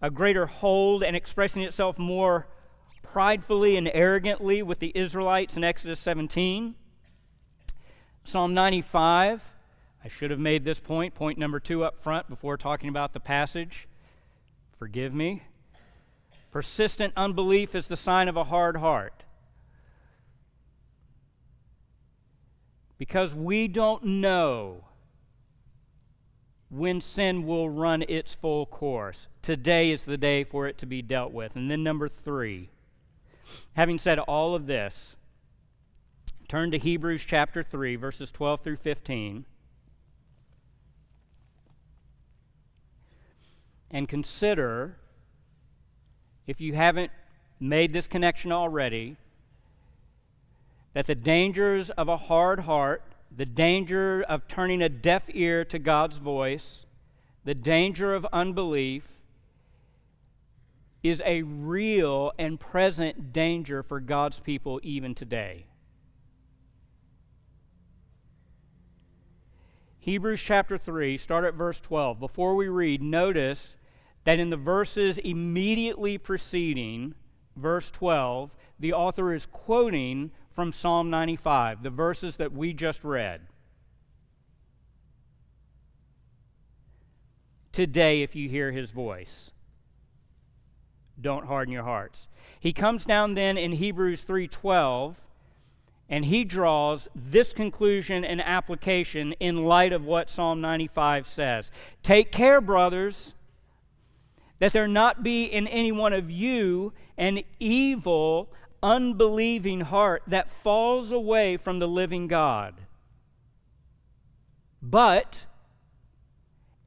a 0.00 0.10
greater 0.10 0.46
hold 0.46 1.02
and 1.02 1.14
expressing 1.14 1.60
itself 1.60 1.98
more 1.98 2.46
pridefully 3.02 3.76
and 3.76 3.90
arrogantly 3.92 4.62
with 4.62 4.78
the 4.78 4.92
Israelites 4.94 5.58
in 5.58 5.62
Exodus 5.62 6.00
17. 6.00 6.74
Psalm 8.24 8.54
95, 8.54 9.42
I 10.02 10.08
should 10.08 10.30
have 10.30 10.40
made 10.40 10.64
this 10.64 10.80
point, 10.80 11.14
point 11.14 11.36
number 11.36 11.60
two 11.60 11.84
up 11.84 12.02
front 12.02 12.30
before 12.30 12.56
talking 12.56 12.88
about 12.88 13.12
the 13.12 13.20
passage. 13.20 13.88
Forgive 14.78 15.12
me. 15.12 15.42
Persistent 16.50 17.12
unbelief 17.14 17.74
is 17.74 17.88
the 17.88 17.98
sign 17.98 18.28
of 18.28 18.38
a 18.38 18.44
hard 18.44 18.78
heart. 18.78 19.24
Because 23.02 23.34
we 23.34 23.66
don't 23.66 24.04
know 24.04 24.84
when 26.68 27.00
sin 27.00 27.44
will 27.44 27.68
run 27.68 28.04
its 28.08 28.32
full 28.32 28.64
course. 28.64 29.26
Today 29.42 29.90
is 29.90 30.04
the 30.04 30.16
day 30.16 30.44
for 30.44 30.68
it 30.68 30.78
to 30.78 30.86
be 30.86 31.02
dealt 31.02 31.32
with. 31.32 31.56
And 31.56 31.68
then, 31.68 31.82
number 31.82 32.08
three, 32.08 32.70
having 33.72 33.98
said 33.98 34.20
all 34.20 34.54
of 34.54 34.68
this, 34.68 35.16
turn 36.46 36.70
to 36.70 36.78
Hebrews 36.78 37.24
chapter 37.26 37.64
3, 37.64 37.96
verses 37.96 38.30
12 38.30 38.62
through 38.62 38.76
15. 38.76 39.46
And 43.90 44.08
consider, 44.08 44.96
if 46.46 46.60
you 46.60 46.74
haven't 46.74 47.10
made 47.58 47.92
this 47.92 48.06
connection 48.06 48.52
already, 48.52 49.16
that 50.94 51.06
the 51.06 51.14
dangers 51.14 51.90
of 51.90 52.08
a 52.08 52.16
hard 52.16 52.60
heart 52.60 53.02
the 53.34 53.46
danger 53.46 54.22
of 54.28 54.46
turning 54.46 54.82
a 54.82 54.88
deaf 54.88 55.24
ear 55.32 55.64
to 55.64 55.78
God's 55.78 56.18
voice, 56.18 56.84
the 57.44 57.54
danger 57.54 58.14
of 58.14 58.26
unbelief, 58.32 59.04
is 61.02 61.22
a 61.24 61.42
real 61.42 62.32
and 62.38 62.60
present 62.60 63.32
danger 63.32 63.82
for 63.82 64.00
God's 64.00 64.38
people 64.38 64.80
even 64.82 65.14
today. 65.14 65.64
Hebrews 69.98 70.40
chapter 70.40 70.76
3, 70.76 71.16
start 71.16 71.44
at 71.44 71.54
verse 71.54 71.80
12. 71.80 72.20
Before 72.20 72.54
we 72.54 72.68
read, 72.68 73.02
notice 73.02 73.74
that 74.24 74.38
in 74.38 74.50
the 74.50 74.56
verses 74.56 75.18
immediately 75.18 76.18
preceding 76.18 77.14
verse 77.56 77.90
12, 77.90 78.54
the 78.78 78.92
author 78.92 79.32
is 79.32 79.46
quoting 79.46 80.30
from 80.54 80.72
Psalm 80.72 81.10
95, 81.10 81.82
the 81.82 81.90
verses 81.90 82.36
that 82.36 82.52
we 82.52 82.72
just 82.72 83.04
read. 83.04 83.40
Today, 87.72 88.22
if 88.22 88.36
you 88.36 88.48
hear 88.48 88.70
his 88.70 88.90
voice, 88.90 89.50
don't 91.20 91.46
harden 91.46 91.72
your 91.72 91.84
hearts. 91.84 92.28
He 92.60 92.72
comes 92.72 93.04
down 93.04 93.34
then 93.34 93.56
in 93.56 93.72
Hebrews 93.72 94.24
3:12 94.24 95.16
and 96.08 96.26
he 96.26 96.44
draws 96.44 97.08
this 97.14 97.54
conclusion 97.54 98.22
and 98.22 98.42
application 98.42 99.32
in 99.40 99.64
light 99.64 99.94
of 99.94 100.04
what 100.04 100.28
Psalm 100.28 100.60
95 100.60 101.26
says. 101.26 101.70
Take 102.02 102.30
care, 102.30 102.60
brothers, 102.60 103.34
that 104.58 104.74
there 104.74 104.86
not 104.86 105.22
be 105.22 105.44
in 105.46 105.66
any 105.68 105.90
one 105.90 106.12
of 106.12 106.30
you 106.30 106.92
an 107.16 107.42
evil 107.58 108.52
unbelieving 108.82 109.80
heart 109.80 110.22
that 110.26 110.50
falls 110.50 111.12
away 111.12 111.56
from 111.56 111.78
the 111.78 111.88
living 111.88 112.26
God. 112.26 112.74
But 114.82 115.46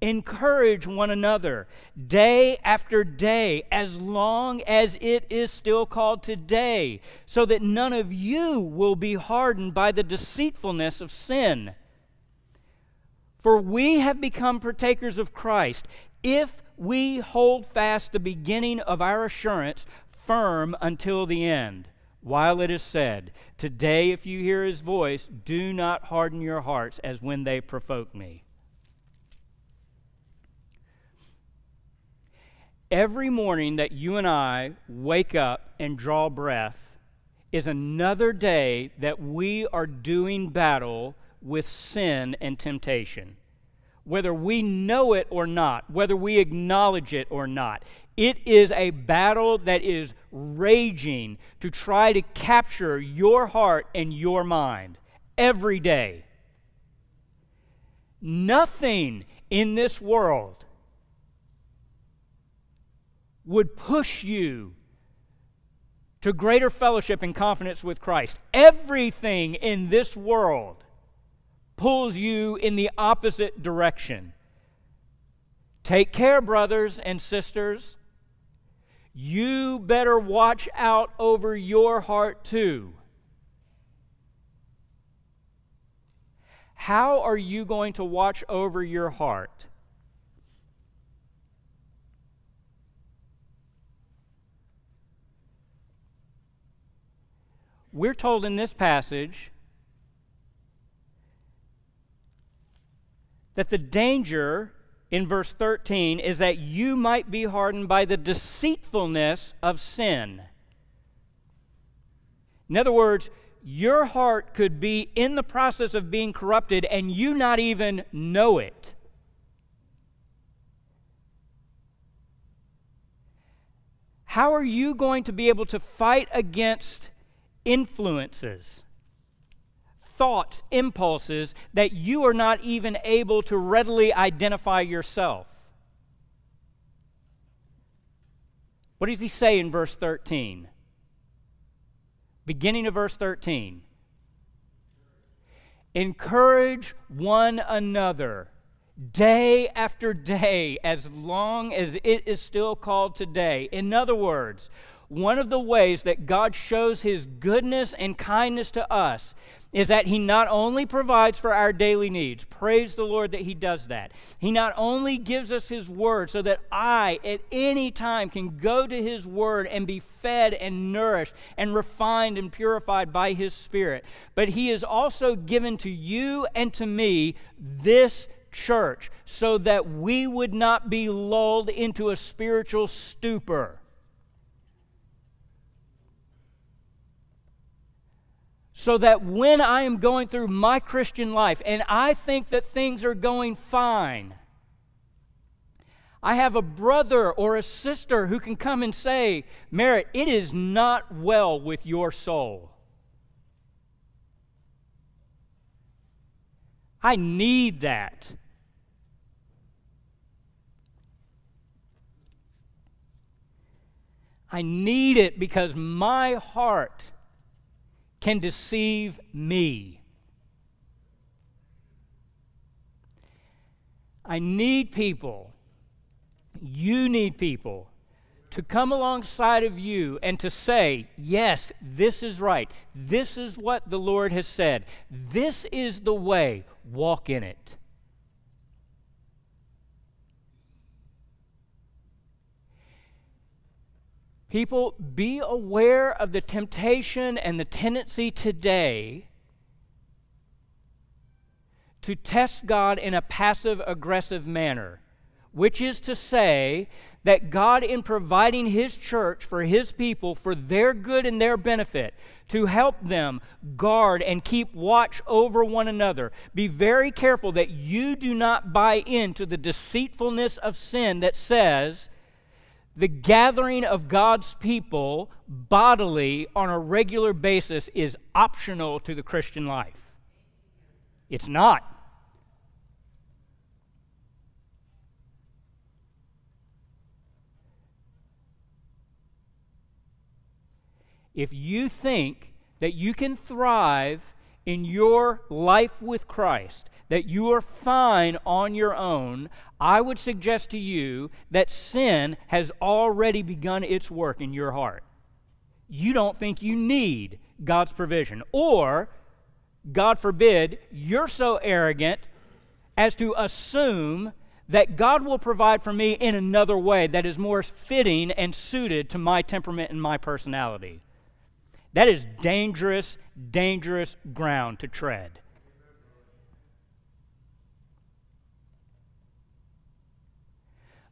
encourage 0.01 0.85
one 0.85 1.09
another 1.09 1.67
day 2.07 2.57
after 2.63 3.03
day, 3.03 3.63
as 3.71 3.95
long 3.95 4.61
as 4.63 4.97
it 5.01 5.25
is 5.29 5.51
still 5.51 5.85
called 5.85 6.21
today, 6.21 6.99
so 7.25 7.45
that 7.45 7.61
none 7.61 7.93
of 7.93 8.11
you 8.11 8.59
will 8.59 8.95
be 8.95 9.15
hardened 9.15 9.73
by 9.73 9.91
the 9.91 10.03
deceitfulness 10.03 11.01
of 11.01 11.11
sin. 11.11 11.73
For 13.41 13.57
we 13.57 13.99
have 13.99 14.19
become 14.19 14.59
partakers 14.59 15.17
of 15.17 15.33
Christ 15.33 15.87
if 16.23 16.61
we 16.77 17.19
hold 17.19 17.65
fast 17.65 18.11
the 18.11 18.19
beginning 18.19 18.81
of 18.81 19.01
our 19.01 19.25
assurance 19.25 19.85
firm 20.26 20.76
until 20.82 21.26
the 21.26 21.45
end. 21.45 21.88
While 22.21 22.59
it 22.59 22.71
is 22.71 22.82
said, 22.82 23.32
Today, 23.57 24.11
if 24.11 24.26
you 24.26 24.39
hear 24.41 24.63
his 24.63 24.82
voice, 24.82 25.28
do 25.28 25.71
not 25.71 26.05
harden 26.05 26.41
your 26.41 26.61
hearts 26.61 26.99
as 27.03 27.21
when 27.21 27.43
they 27.43 27.61
provoke 27.61 28.15
me. 28.15 28.43
Every 32.89 33.30
morning 33.30 33.76
that 33.76 33.91
you 33.91 34.17
and 34.17 34.28
I 34.28 34.71
wake 34.88 35.36
up 35.36 35.76
and 35.80 35.97
draw 35.97 36.30
breath 36.30 36.97
is 37.51 37.67
another 37.67 38.34
day 38.34 38.91
that 38.97 39.21
we 39.21 39.67
are 39.67 39.88
doing 39.88 40.49
battle 40.49 41.15
with 41.41 41.67
sin 41.67 42.36
and 42.41 42.57
temptation 42.57 43.38
whether 44.05 44.34
we 44.34 44.61
know 44.61 45.13
it 45.13 45.28
or 45.30 45.45
not, 45.45 45.89
whether 45.89 46.15
we 46.15 46.38
acknowledge 46.38 47.13
it 47.13 47.28
or 47.30 47.47
not. 47.47 47.84
It 48.18 48.47
is 48.47 48.72
a 48.72 48.91
battle 48.91 49.57
that 49.59 49.82
is 49.82 50.13
raging 50.32 51.38
to 51.59 51.70
try 51.70 52.13
to 52.13 52.22
capture 52.22 52.99
your 52.99 53.47
heart 53.47 53.88
and 53.93 54.13
your 54.13 54.43
mind 54.43 54.97
every 55.38 55.80
day. 55.80 56.24
Nothing 58.22 59.26
in 59.49 59.76
this 59.76 59.99
world 59.99 60.66
would 63.45 63.76
push 63.76 64.24
you 64.24 64.74
to 66.22 66.34
greater 66.34 66.70
fellowship 66.70 67.22
and 67.22 67.36
confidence 67.36 67.84
with 67.84 67.99
Christ. 67.99 68.39
Everything 68.53 69.55
in 69.55 69.89
this 69.89 70.16
world 70.16 70.84
pulls 71.78 72.16
you 72.16 72.55
in 72.55 72.76
the 72.78 72.89
opposite 72.97 73.61
direction. 73.61 74.34
Take 75.84 76.11
care, 76.11 76.41
brothers 76.41 76.97
and 76.97 77.22
sisters. 77.22 77.97
You 79.18 79.80
better 79.80 80.20
watch 80.20 80.68
out 80.76 81.13
over 81.18 81.55
your 81.55 82.01
heart 82.01 82.43
too. 82.43 82.95
How 86.74 87.22
are 87.22 87.38
you 87.38 87.63
going 87.63 87.93
to 87.93 88.03
watch 88.03 88.43
over 88.49 88.84
your 88.84 89.09
heart? 89.11 89.68
We're 97.93 98.13
told 98.13 98.43
in 98.43 98.57
this 98.57 98.74
passage 98.74 99.53
that 103.53 103.70
the 103.70 103.78
danger 103.78 104.74
in 105.12 105.28
verse 105.28 105.53
13 105.53 106.20
is 106.20 106.38
that 106.39 106.58
you 106.58 106.95
might 106.95 107.30
be 107.30 107.43
hardened 107.43 107.88
by 107.88 108.06
the 108.06 108.18
deceitfulness 108.18 109.53
of 109.62 109.80
sin. 109.80 110.41
In 112.70 112.78
other 112.78 112.91
words, 112.91 113.30
your 113.64 114.06
heart 114.06 114.53
could 114.53 114.80
be 114.80 115.10
in 115.16 115.36
the 115.36 115.43
process 115.43 115.93
of 115.93 116.12
being 116.12 116.34
corrupted 116.34 116.86
and 116.86 117.12
you 117.12 117.34
not 117.34 117.60
even 117.60 118.03
know 118.12 118.60
it. 118.60 118.93
How 124.26 124.53
are 124.53 124.64
you 124.64 124.95
going 124.95 125.24
to 125.26 125.32
be 125.32 125.49
able 125.49 125.66
to 125.68 125.80
fight 125.80 126.28
against 126.34 127.10
influences, 127.64 128.84
thoughts, 130.18 130.63
impulses 130.72 131.53
that 131.74 131.91
you 131.91 132.26
are 132.26 132.34
not 132.34 132.61
even 132.61 132.97
able 133.03 133.41
to 133.43 133.57
readily 133.57 134.13
identify 134.13 134.82
yourself? 134.82 135.47
What 138.97 139.09
does 139.09 139.20
he 139.20 139.28
say 139.28 139.59
in 139.59 139.72
verse 139.72 139.95
13? 139.95 140.68
Beginning 142.45 142.88
of 142.88 142.93
verse 142.93 143.16
13. 143.18 143.82
Encourage 145.93 146.95
one 147.07 147.59
another 147.68 148.49
day 149.11 149.68
after 149.70 150.13
day 150.13 150.78
as 150.84 151.09
long 151.09 151.74
as 151.74 151.95
it 152.03 152.28
is 152.28 152.41
still 152.41 152.76
called 152.76 153.16
today. 153.16 153.68
In 153.72 153.93
other 153.93 154.16
words, 154.16 154.70
one 155.07 155.38
of 155.38 155.49
the 155.49 155.59
ways 155.59 156.03
that 156.03 156.26
God 156.26 156.55
shows 156.55 157.01
his 157.01 157.26
goodness 157.26 157.93
and 157.93 158.18
kindness 158.18 158.72
to 158.72 158.91
us 158.91 159.34
is 159.76 159.89
that 159.89 160.07
he 160.07 160.17
not 160.17 160.47
only 160.49 160.86
provides 160.86 161.38
for 161.38 161.53
our 161.53 161.73
daily 161.73 162.09
needs, 162.09 162.45
praise 162.45 162.95
the 162.95 163.03
Lord 163.03 163.32
that 163.32 163.41
he 163.41 163.53
does 163.53 163.88
that. 163.88 164.13
He 164.39 164.49
not 164.49 164.73
only 164.78 165.17
gives 165.17 165.51
us 165.51 165.67
his 165.67 165.89
word 165.89 166.30
so 166.30 166.41
that 166.43 166.61
I 166.71 167.19
at 167.26 167.41
any 167.51 167.91
time 167.91 168.30
can 168.30 168.57
go 168.57 168.88
to 168.88 169.03
his 169.03 169.28
word 169.28 169.67
and 169.67 169.86
be 169.86 169.99
fed 169.99 170.53
and 170.53 170.93
nourished 170.93 171.34
and 171.57 171.76
refined 171.76 172.38
and 172.38 172.49
purified 172.49 173.11
by 173.11 173.34
his 173.34 173.53
spirit, 173.53 174.05
but 174.34 174.47
he 174.47 174.69
has 174.69 174.82
also 174.82 175.36
given 175.36 175.76
to 175.80 175.89
you 175.89 176.47
and 176.55 176.73
to 176.76 176.86
me 176.86 177.36
this 177.59 178.30
church 178.53 179.11
so 179.26 179.57
that 179.57 179.89
we 179.89 180.26
would 180.26 180.53
not 180.53 180.89
be 180.89 181.09
lulled 181.09 181.67
into 181.67 182.11
a 182.11 182.15
spiritual 182.15 182.88
stupor. 182.88 183.82
So 188.78 188.97
that 188.97 189.23
when 189.23 189.61
I 189.61 189.84
am 189.84 189.97
going 189.97 190.28
through 190.28 190.49
my 190.49 190.82
Christian 190.82 191.34
life 191.34 191.61
and 191.65 191.82
I 191.88 192.13
think 192.13 192.49
that 192.49 192.65
things 192.67 193.05
are 193.05 193.15
going 193.15 193.55
fine, 193.55 194.36
I 196.21 196.36
have 196.36 196.57
a 196.57 196.61
brother 196.61 197.32
or 197.32 197.55
a 197.55 197.63
sister 197.63 198.28
who 198.28 198.38
can 198.38 198.57
come 198.57 198.84
and 198.84 198.93
say, 198.93 199.45
Merritt, 199.71 200.09
it 200.13 200.28
is 200.28 200.51
not 200.53 201.09
well 201.09 201.57
with 201.57 201.86
your 201.86 202.11
soul. 202.11 202.69
I 207.01 207.15
need 207.15 207.80
that. 207.82 208.34
I 214.51 214.61
need 214.63 215.15
it 215.15 215.39
because 215.39 215.76
my 215.76 216.34
heart 216.34 217.11
can 218.26 218.39
deceive 218.39 219.19
me. 219.34 220.01
I 224.26 224.39
need 224.39 224.91
people, 224.91 225.53
you 226.59 227.07
need 227.07 227.38
people, 227.38 227.88
to 228.49 228.63
come 228.63 228.91
alongside 228.91 229.63
of 229.63 229.78
you 229.78 230.17
and 230.23 230.39
to 230.39 230.49
say, 230.49 231.07
Yes, 231.15 231.71
this 231.80 232.23
is 232.23 232.41
right. 232.41 232.67
This 232.95 233.38
is 233.38 233.59
what 233.59 233.88
the 233.91 233.99
Lord 233.99 234.32
has 234.32 234.47
said. 234.47 234.86
This 235.11 235.65
is 235.65 235.99
the 235.99 236.15
way. 236.15 236.65
Walk 236.91 237.30
in 237.30 237.43
it. 237.43 237.78
People, 244.56 244.95
be 245.14 245.41
aware 245.43 246.14
of 246.14 246.32
the 246.32 246.39
temptation 246.39 247.38
and 247.38 247.60
the 247.60 247.66
tendency 247.66 248.32
today 248.32 249.28
to 252.01 252.16
test 252.16 252.66
God 252.66 252.97
in 252.97 253.14
a 253.14 253.22
passive 253.22 253.82
aggressive 253.86 254.47
manner, 254.47 255.01
which 255.51 255.82
is 255.82 255.99
to 255.99 256.16
say 256.16 256.88
that 257.26 257.49
God, 257.49 257.84
in 257.84 258.01
providing 258.01 258.68
His 258.68 258.95
church 258.95 259.43
for 259.43 259.64
His 259.64 259.91
people 259.91 260.36
for 260.36 260.56
their 260.56 260.93
good 260.93 261.26
and 261.26 261.41
their 261.41 261.58
benefit, 261.58 262.14
to 262.47 262.68
help 262.68 262.95
them 263.01 263.41
guard 263.76 264.22
and 264.22 264.41
keep 264.41 264.74
watch 264.74 265.22
over 265.28 265.66
one 265.66 265.89
another, 265.89 266.32
be 266.53 266.70
very 266.70 267.12
careful 267.12 267.51
that 267.51 267.72
you 267.72 268.16
do 268.16 268.34
not 268.34 268.72
buy 268.72 269.03
into 269.06 269.45
the 269.45 269.58
deceitfulness 269.58 270.56
of 270.60 270.78
sin 270.78 271.20
that 271.20 271.36
says, 271.36 272.08
the 272.95 273.07
gathering 273.07 273.83
of 273.83 274.07
God's 274.07 274.53
people 274.55 275.29
bodily 275.47 276.47
on 276.55 276.69
a 276.69 276.79
regular 276.79 277.33
basis 277.33 277.89
is 277.93 278.17
optional 278.33 278.99
to 279.01 279.13
the 279.13 279.23
Christian 279.23 279.65
life. 279.67 280.13
It's 281.29 281.47
not. 281.47 281.91
If 291.33 291.49
you 291.51 291.89
think 291.89 292.53
that 292.79 292.93
you 292.93 293.13
can 293.13 293.35
thrive 293.35 294.21
in 294.65 294.85
your 294.85 295.41
life 295.49 296.01
with 296.01 296.29
Christ, 296.29 296.89
that 297.10 297.28
you 297.28 297.51
are 297.51 297.62
fine 297.62 298.38
on 298.45 298.74
your 298.74 298.95
own, 298.95 299.49
I 299.80 300.01
would 300.01 300.18
suggest 300.18 300.70
to 300.72 300.78
you 300.78 301.30
that 301.51 301.70
sin 301.70 302.38
has 302.47 302.72
already 302.82 303.41
begun 303.41 303.84
its 303.84 304.10
work 304.10 304.41
in 304.41 304.53
your 304.53 304.72
heart. 304.72 305.03
You 305.88 306.14
don't 306.14 306.38
think 306.38 306.62
you 306.62 306.76
need 306.76 307.39
God's 307.64 307.93
provision. 307.93 308.41
Or, 308.51 309.10
God 309.91 310.20
forbid, 310.20 310.80
you're 310.91 311.28
so 311.28 311.58
arrogant 311.58 312.22
as 312.97 313.14
to 313.16 313.36
assume 313.38 314.34
that 314.68 314.95
God 314.95 315.24
will 315.24 315.38
provide 315.38 315.84
for 315.84 315.93
me 315.93 316.14
in 316.14 316.34
another 316.34 316.78
way 316.78 317.06
that 317.08 317.26
is 317.26 317.38
more 317.38 317.62
fitting 317.62 318.32
and 318.32 318.56
suited 318.56 319.10
to 319.12 319.20
my 319.20 319.43
temperament 319.43 319.91
and 319.91 320.01
my 320.01 320.18
personality. 320.18 321.01
That 321.93 322.08
is 322.08 322.26
dangerous, 322.41 323.18
dangerous 323.51 324.18
ground 324.34 324.80
to 324.80 324.88
tread. 324.88 325.39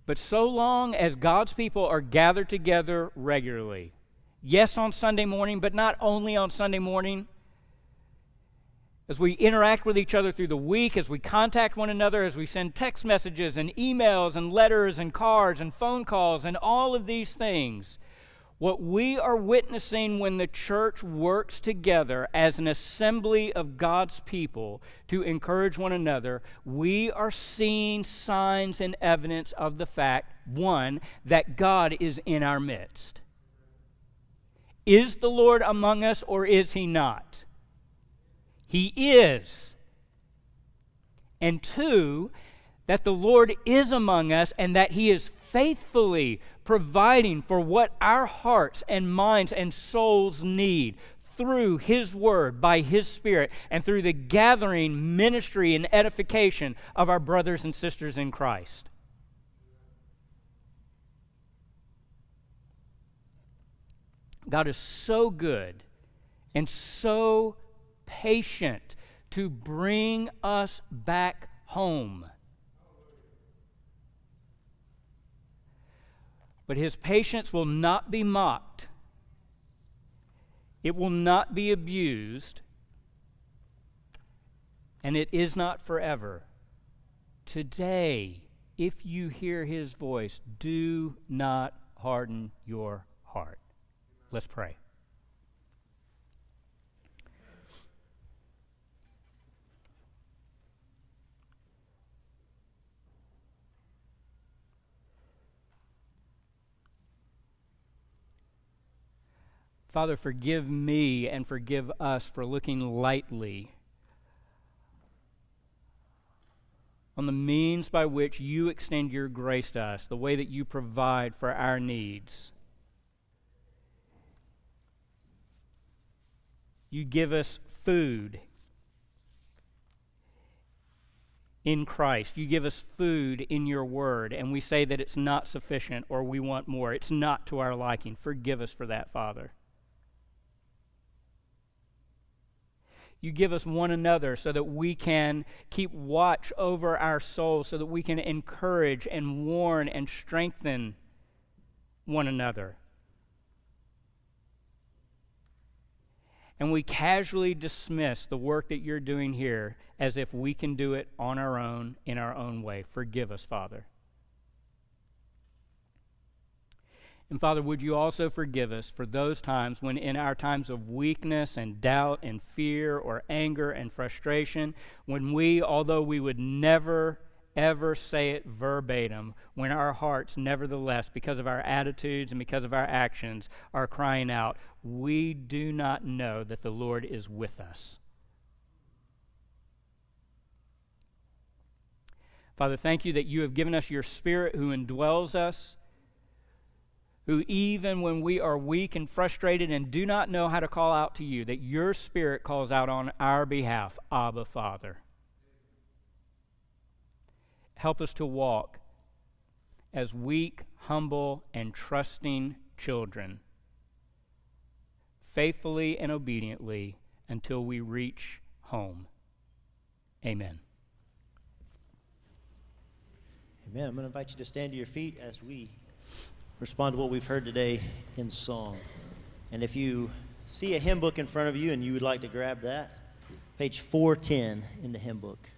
But 0.06 0.18
so 0.18 0.45
long 0.45 0.93
as 0.93 1.16
God's 1.16 1.54
people 1.54 1.86
are 1.86 2.01
gathered 2.01 2.49
together 2.49 3.12
regularly, 3.16 3.93
yes, 4.41 4.78
on 4.78 4.91
Sunday 4.91 5.26
morning, 5.26 5.60
but 5.60 5.74
not 5.74 5.95
only 6.01 6.36
on 6.36 6.49
Sunday 6.49 6.80
morning, 6.80 7.28
as 9.08 9.20
we 9.20 9.34
interact 9.34 9.86
with 9.86 9.97
each 9.97 10.16
other 10.16 10.32
through 10.32 10.47
the 10.47 10.58
week, 10.58 10.97
as 10.97 11.10
we 11.10 11.20
contact 11.20 11.78
one 11.78 11.89
another, 11.89 12.24
as 12.24 12.36
we 12.36 12.45
send 12.45 12.74
text 12.74 13.06
messages 13.06 13.58
and 13.58 13.76
emails 13.76 14.36
and 14.36 14.51
letters 14.51 14.97
and 14.97 15.14
cards 15.14 15.60
and 15.60 15.74
phone 15.74 16.04
calls 16.06 16.45
and 16.45 16.58
all 16.58 16.95
of 16.95 17.06
these 17.06 17.34
things, 17.34 17.97
what 18.60 18.82
we 18.82 19.20
are 19.20 19.36
witnessing 19.36 20.20
when 20.20 20.38
the 20.38 20.47
church 20.47 21.04
works 21.04 21.60
together 21.60 22.28
as 22.34 22.60
an 22.60 22.68
assembly 22.68 23.51
of 23.54 23.78
God's 23.78 24.22
people 24.22 24.82
to 25.08 25.22
encourage 25.22 25.78
one 25.78 25.91
another, 25.91 26.41
we 26.64 27.12
are 27.12 27.32
seeing 27.32 28.04
signs 28.04 28.80
and 28.80 28.95
evidence 29.01 29.51
of 29.54 29.78
the 29.78 29.86
fact 29.86 30.32
one, 30.45 31.01
that 31.26 31.58
God 31.58 31.97
is 31.99 32.22
in 32.26 32.43
our 32.43 32.60
midst. 32.60 33.22
Is 34.86 35.16
the 35.18 35.30
Lord 35.30 35.62
among 35.62 36.04
us 36.04 36.24
or 36.28 36.45
is 36.45 36.74
he 36.74 36.86
not? 36.86 37.45
He 38.68 38.93
is. 38.95 39.76
And 41.39 41.62
two, 41.62 42.32
that 42.88 43.04
the 43.04 43.14
Lord 43.14 43.54
is 43.66 43.91
among 43.91 44.32
us 44.32 44.54
and 44.58 44.76
that 44.76 44.91
he 44.91 45.12
is 45.12 45.32
faithfully 45.54 46.41
providing 46.66 47.43
for 47.43 47.60
what 47.60 47.95
our 48.01 48.26
hearts 48.26 48.84
and 48.89 49.14
minds 49.14 49.51
and 49.51 49.72
souls 49.72 50.43
need 50.43 50.97
through 51.22 51.78
His 51.78 52.16
Word, 52.16 52.60
by 52.60 52.82
His 52.82 53.08
Spirit, 53.08 53.51
and 53.70 53.86
through 53.86 54.01
the 54.01 54.14
gathering 54.14 55.16
ministry 55.16 55.76
and 55.76 55.88
edification 55.93 56.76
of 56.95 57.08
our 57.08 57.20
brothers 57.20 57.64
and 57.64 57.74
sisters 57.74 58.18
in 58.18 58.32
Christ. 58.32 58.89
God 64.49 64.68
is 64.68 64.78
so 64.78 65.30
good 65.30 65.84
and 66.54 66.68
so 66.68 67.56
patient 68.06 68.95
to 69.32 69.49
bring 69.49 70.30
us 70.43 70.82
back 70.91 71.49
home. 71.66 72.26
But 76.66 76.78
his 76.78 76.95
patience 76.95 77.51
will 77.51 77.66
not 77.66 78.09
be 78.09 78.24
mocked. 78.24 78.88
It 80.84 80.95
will 80.95 81.09
not 81.09 81.55
be 81.55 81.72
abused, 81.72 82.61
and 85.03 85.16
it 85.16 85.30
is 85.32 85.55
not 85.55 85.86
forever. 85.86 86.43
Today, 87.45 88.41
if 88.78 89.05
you 89.05 89.30
hear 89.30 89.66
his 89.66 89.93
voice, 89.93 90.41
do 90.59 91.16
not 91.30 91.74
harden 91.97 92.51
your 92.66 93.05
heart. 93.24 93.59
Let's 94.32 94.47
pray. 94.47 94.78
Father, 109.94 110.18
forgive 110.18 110.68
me 110.68 111.30
and 111.30 111.48
forgive 111.48 111.91
us 112.00 112.26
for 112.26 112.44
looking 112.44 112.80
lightly 112.80 113.76
on 117.16 117.28
the 117.28 117.32
means 117.32 117.89
by 117.89 118.08
which 118.08 118.39
you 118.39 118.70
extend 118.70 119.12
your 119.12 119.28
grace 119.28 119.70
to 119.70 119.80
us, 119.80 120.06
the 120.06 120.18
way 120.18 120.36
that 120.36 120.50
you 120.50 120.66
provide 120.66 121.36
for 121.36 121.54
our 121.54 121.80
needs. 121.80 122.52
You 126.89 127.04
give 127.04 127.32
us 127.32 127.60
food 127.86 128.39
in 131.64 131.86
Christ. 131.86 132.36
You 132.36 132.48
give 132.48 132.66
us 132.66 132.84
food 132.98 133.41
in 133.41 133.68
your 133.68 133.86
word, 133.86 134.34
and 134.34 134.52
we 134.52 134.60
say 134.60 134.86
that 134.86 135.00
it's 135.00 135.16
not 135.16 135.48
sufficient 135.48 136.08
or 136.10 136.24
we 136.24 136.39
want 136.39 136.68
more. 136.68 136.94
It's 136.96 137.12
not 137.12 137.46
to 137.48 137.60
our 137.60 137.76
liking. 137.76 138.18
Forgive 138.20 138.60
us 138.60 138.72
for 138.72 138.88
that, 138.88 139.14
Father. 139.14 139.54
You 143.24 143.32
give 143.32 143.53
us 143.53 143.65
one 143.65 143.89
another 143.89 144.36
so 144.36 144.51
that 144.51 144.65
we 144.65 144.93
can 144.93 145.45
keep 145.69 145.93
watch 145.93 146.51
over 146.57 146.97
our 146.97 147.21
souls, 147.21 147.69
so 147.69 147.78
that 147.78 147.86
we 147.86 148.03
can 148.03 148.19
encourage 148.19 149.07
and 149.09 149.45
warn 149.45 149.88
and 149.88 150.09
strengthen 150.09 150.93
one 152.03 152.28
another. 152.28 152.76
And 156.59 156.69
we 156.69 156.84
casually 156.84 157.55
dismiss 157.55 158.26
the 158.26 158.36
work 158.36 158.67
that 158.67 158.80
you're 158.80 158.99
doing 158.99 159.32
here 159.32 159.78
as 159.97 160.17
if 160.17 160.34
we 160.34 160.53
can 160.53 160.76
do 160.76 160.93
it 160.93 161.07
on 161.17 161.39
our 161.39 161.57
own, 161.57 161.95
in 162.05 162.17
our 162.17 162.36
own 162.36 162.61
way. 162.61 162.84
Forgive 162.91 163.32
us, 163.32 163.45
Father. 163.45 163.88
And 167.34 167.41
Father, 167.41 167.63
would 167.63 167.81
you 167.81 167.95
also 167.95 168.29
forgive 168.29 168.71
us 168.71 168.91
for 168.95 169.07
those 169.07 169.41
times 169.41 169.81
when, 169.81 169.97
in 169.97 170.15
our 170.15 170.36
times 170.36 170.69
of 170.69 170.88
weakness 170.88 171.57
and 171.57 171.81
doubt 171.81 172.19
and 172.21 172.39
fear 172.55 172.95
or 172.95 173.23
anger 173.27 173.71
and 173.71 173.91
frustration, 173.91 174.75
when 175.07 175.34
we, 175.34 175.59
although 175.59 176.03
we 176.03 176.19
would 176.19 176.38
never, 176.38 177.17
ever 177.55 177.95
say 177.95 178.29
it 178.34 178.45
verbatim, 178.45 179.34
when 179.55 179.71
our 179.71 179.93
hearts, 179.93 180.38
nevertheless, 180.38 181.09
because 181.11 181.39
of 181.39 181.47
our 181.47 181.61
attitudes 181.61 182.31
and 182.31 182.38
because 182.38 182.63
of 182.63 182.71
our 182.71 182.86
actions, 182.86 183.49
are 183.73 183.88
crying 183.88 184.29
out, 184.29 184.55
we 184.84 185.34
do 185.34 185.73
not 185.73 186.05
know 186.05 186.43
that 186.43 186.61
the 186.61 186.69
Lord 186.69 187.03
is 187.03 187.27
with 187.27 187.59
us. 187.59 187.97
Father, 192.55 192.77
thank 192.77 193.05
you 193.05 193.13
that 193.13 193.25
you 193.25 193.41
have 193.41 193.55
given 193.55 193.73
us 193.73 193.89
your 193.89 194.03
Spirit 194.03 194.55
who 194.55 194.69
indwells 194.69 195.34
us 195.34 195.77
who, 197.26 197.43
even 197.47 198.01
when 198.01 198.21
we 198.21 198.39
are 198.39 198.57
weak 198.57 198.95
and 198.95 199.09
frustrated 199.09 199.71
and 199.71 199.89
do 199.89 200.05
not 200.05 200.30
know 200.30 200.49
how 200.49 200.59
to 200.59 200.67
call 200.67 200.91
out 200.91 201.15
to 201.15 201.24
you, 201.24 201.45
that 201.45 201.61
your 201.61 201.93
Spirit 201.93 202.43
calls 202.43 202.71
out 202.71 202.89
on 202.89 203.11
our 203.19 203.45
behalf, 203.45 203.97
Abba, 204.11 204.45
Father. 204.45 204.97
Help 207.76 208.01
us 208.01 208.13
to 208.13 208.26
walk 208.26 208.80
as 209.93 210.13
weak, 210.13 210.61
humble, 210.80 211.45
and 211.53 211.74
trusting 211.74 212.55
children, 212.78 213.39
faithfully 215.34 215.97
and 215.97 216.11
obediently 216.11 216.97
until 217.30 217.63
we 217.63 217.80
reach 217.80 218.41
home. 218.63 219.07
Amen. 220.26 220.59
Amen. 223.69 223.88
I'm 223.88 223.95
going 223.95 224.03
to 224.03 224.07
invite 224.07 224.32
you 224.32 224.38
to 224.38 224.45
stand 224.45 224.71
to 224.74 224.78
your 224.78 224.86
feet 224.86 225.17
as 225.21 225.41
we 225.41 225.69
respond 226.60 226.93
to 226.93 226.99
what 226.99 227.10
we've 227.10 227.26
heard 227.26 227.45
today 227.45 227.80
in 228.18 228.30
song. 228.30 228.78
And 229.51 229.64
if 229.64 229.76
you 229.76 230.10
see 230.47 230.76
a 230.76 230.80
hymn 230.80 230.99
book 230.99 231.20
in 231.20 231.28
front 231.28 231.49
of 231.49 231.56
you 231.56 231.72
and 231.72 231.84
you 231.84 231.93
would 231.93 232.01
like 232.01 232.22
to 232.22 232.28
grab 232.28 232.62
that, 232.62 232.97
page 233.58 233.80
410 233.80 234.64
in 234.84 234.91
the 234.91 234.99
hymn 234.99 235.20
book. 235.20 235.49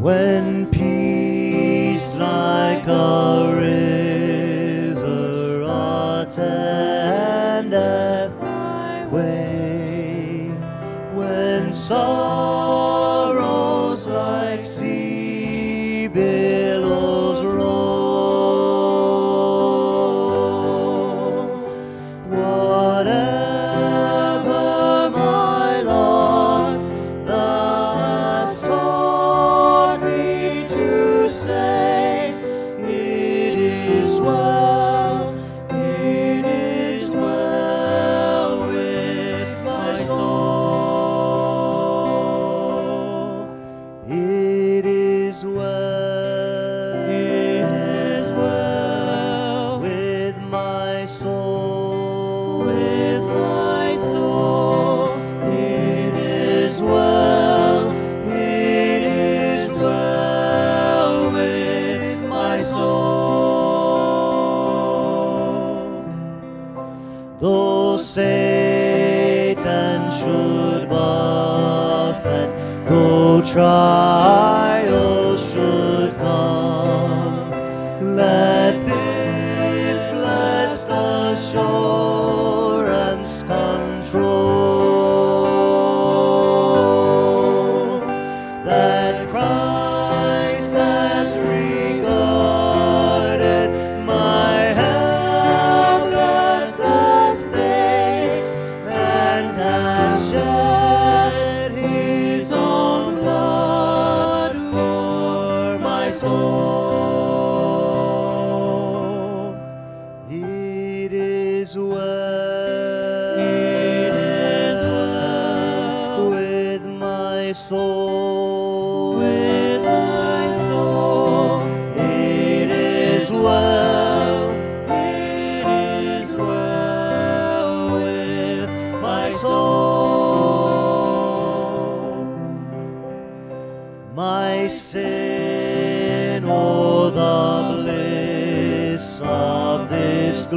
When 0.00 0.66
peace 0.66 2.14
like 2.16 2.86
a 2.86 3.23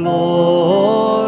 this 0.04 1.27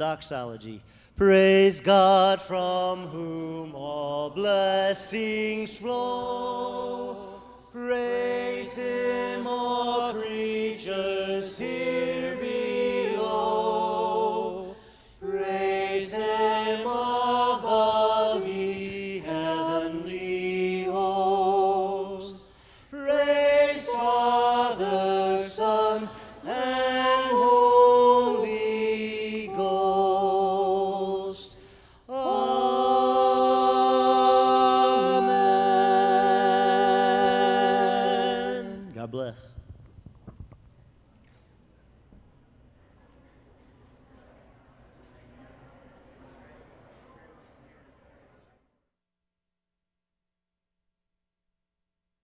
doxology. 0.00 0.80
Praise 1.14 1.78
God 1.82 2.40
from 2.40 3.06
whom 3.08 3.74
all 3.74 4.30
blessings 4.30 5.76
flow. 5.76 6.39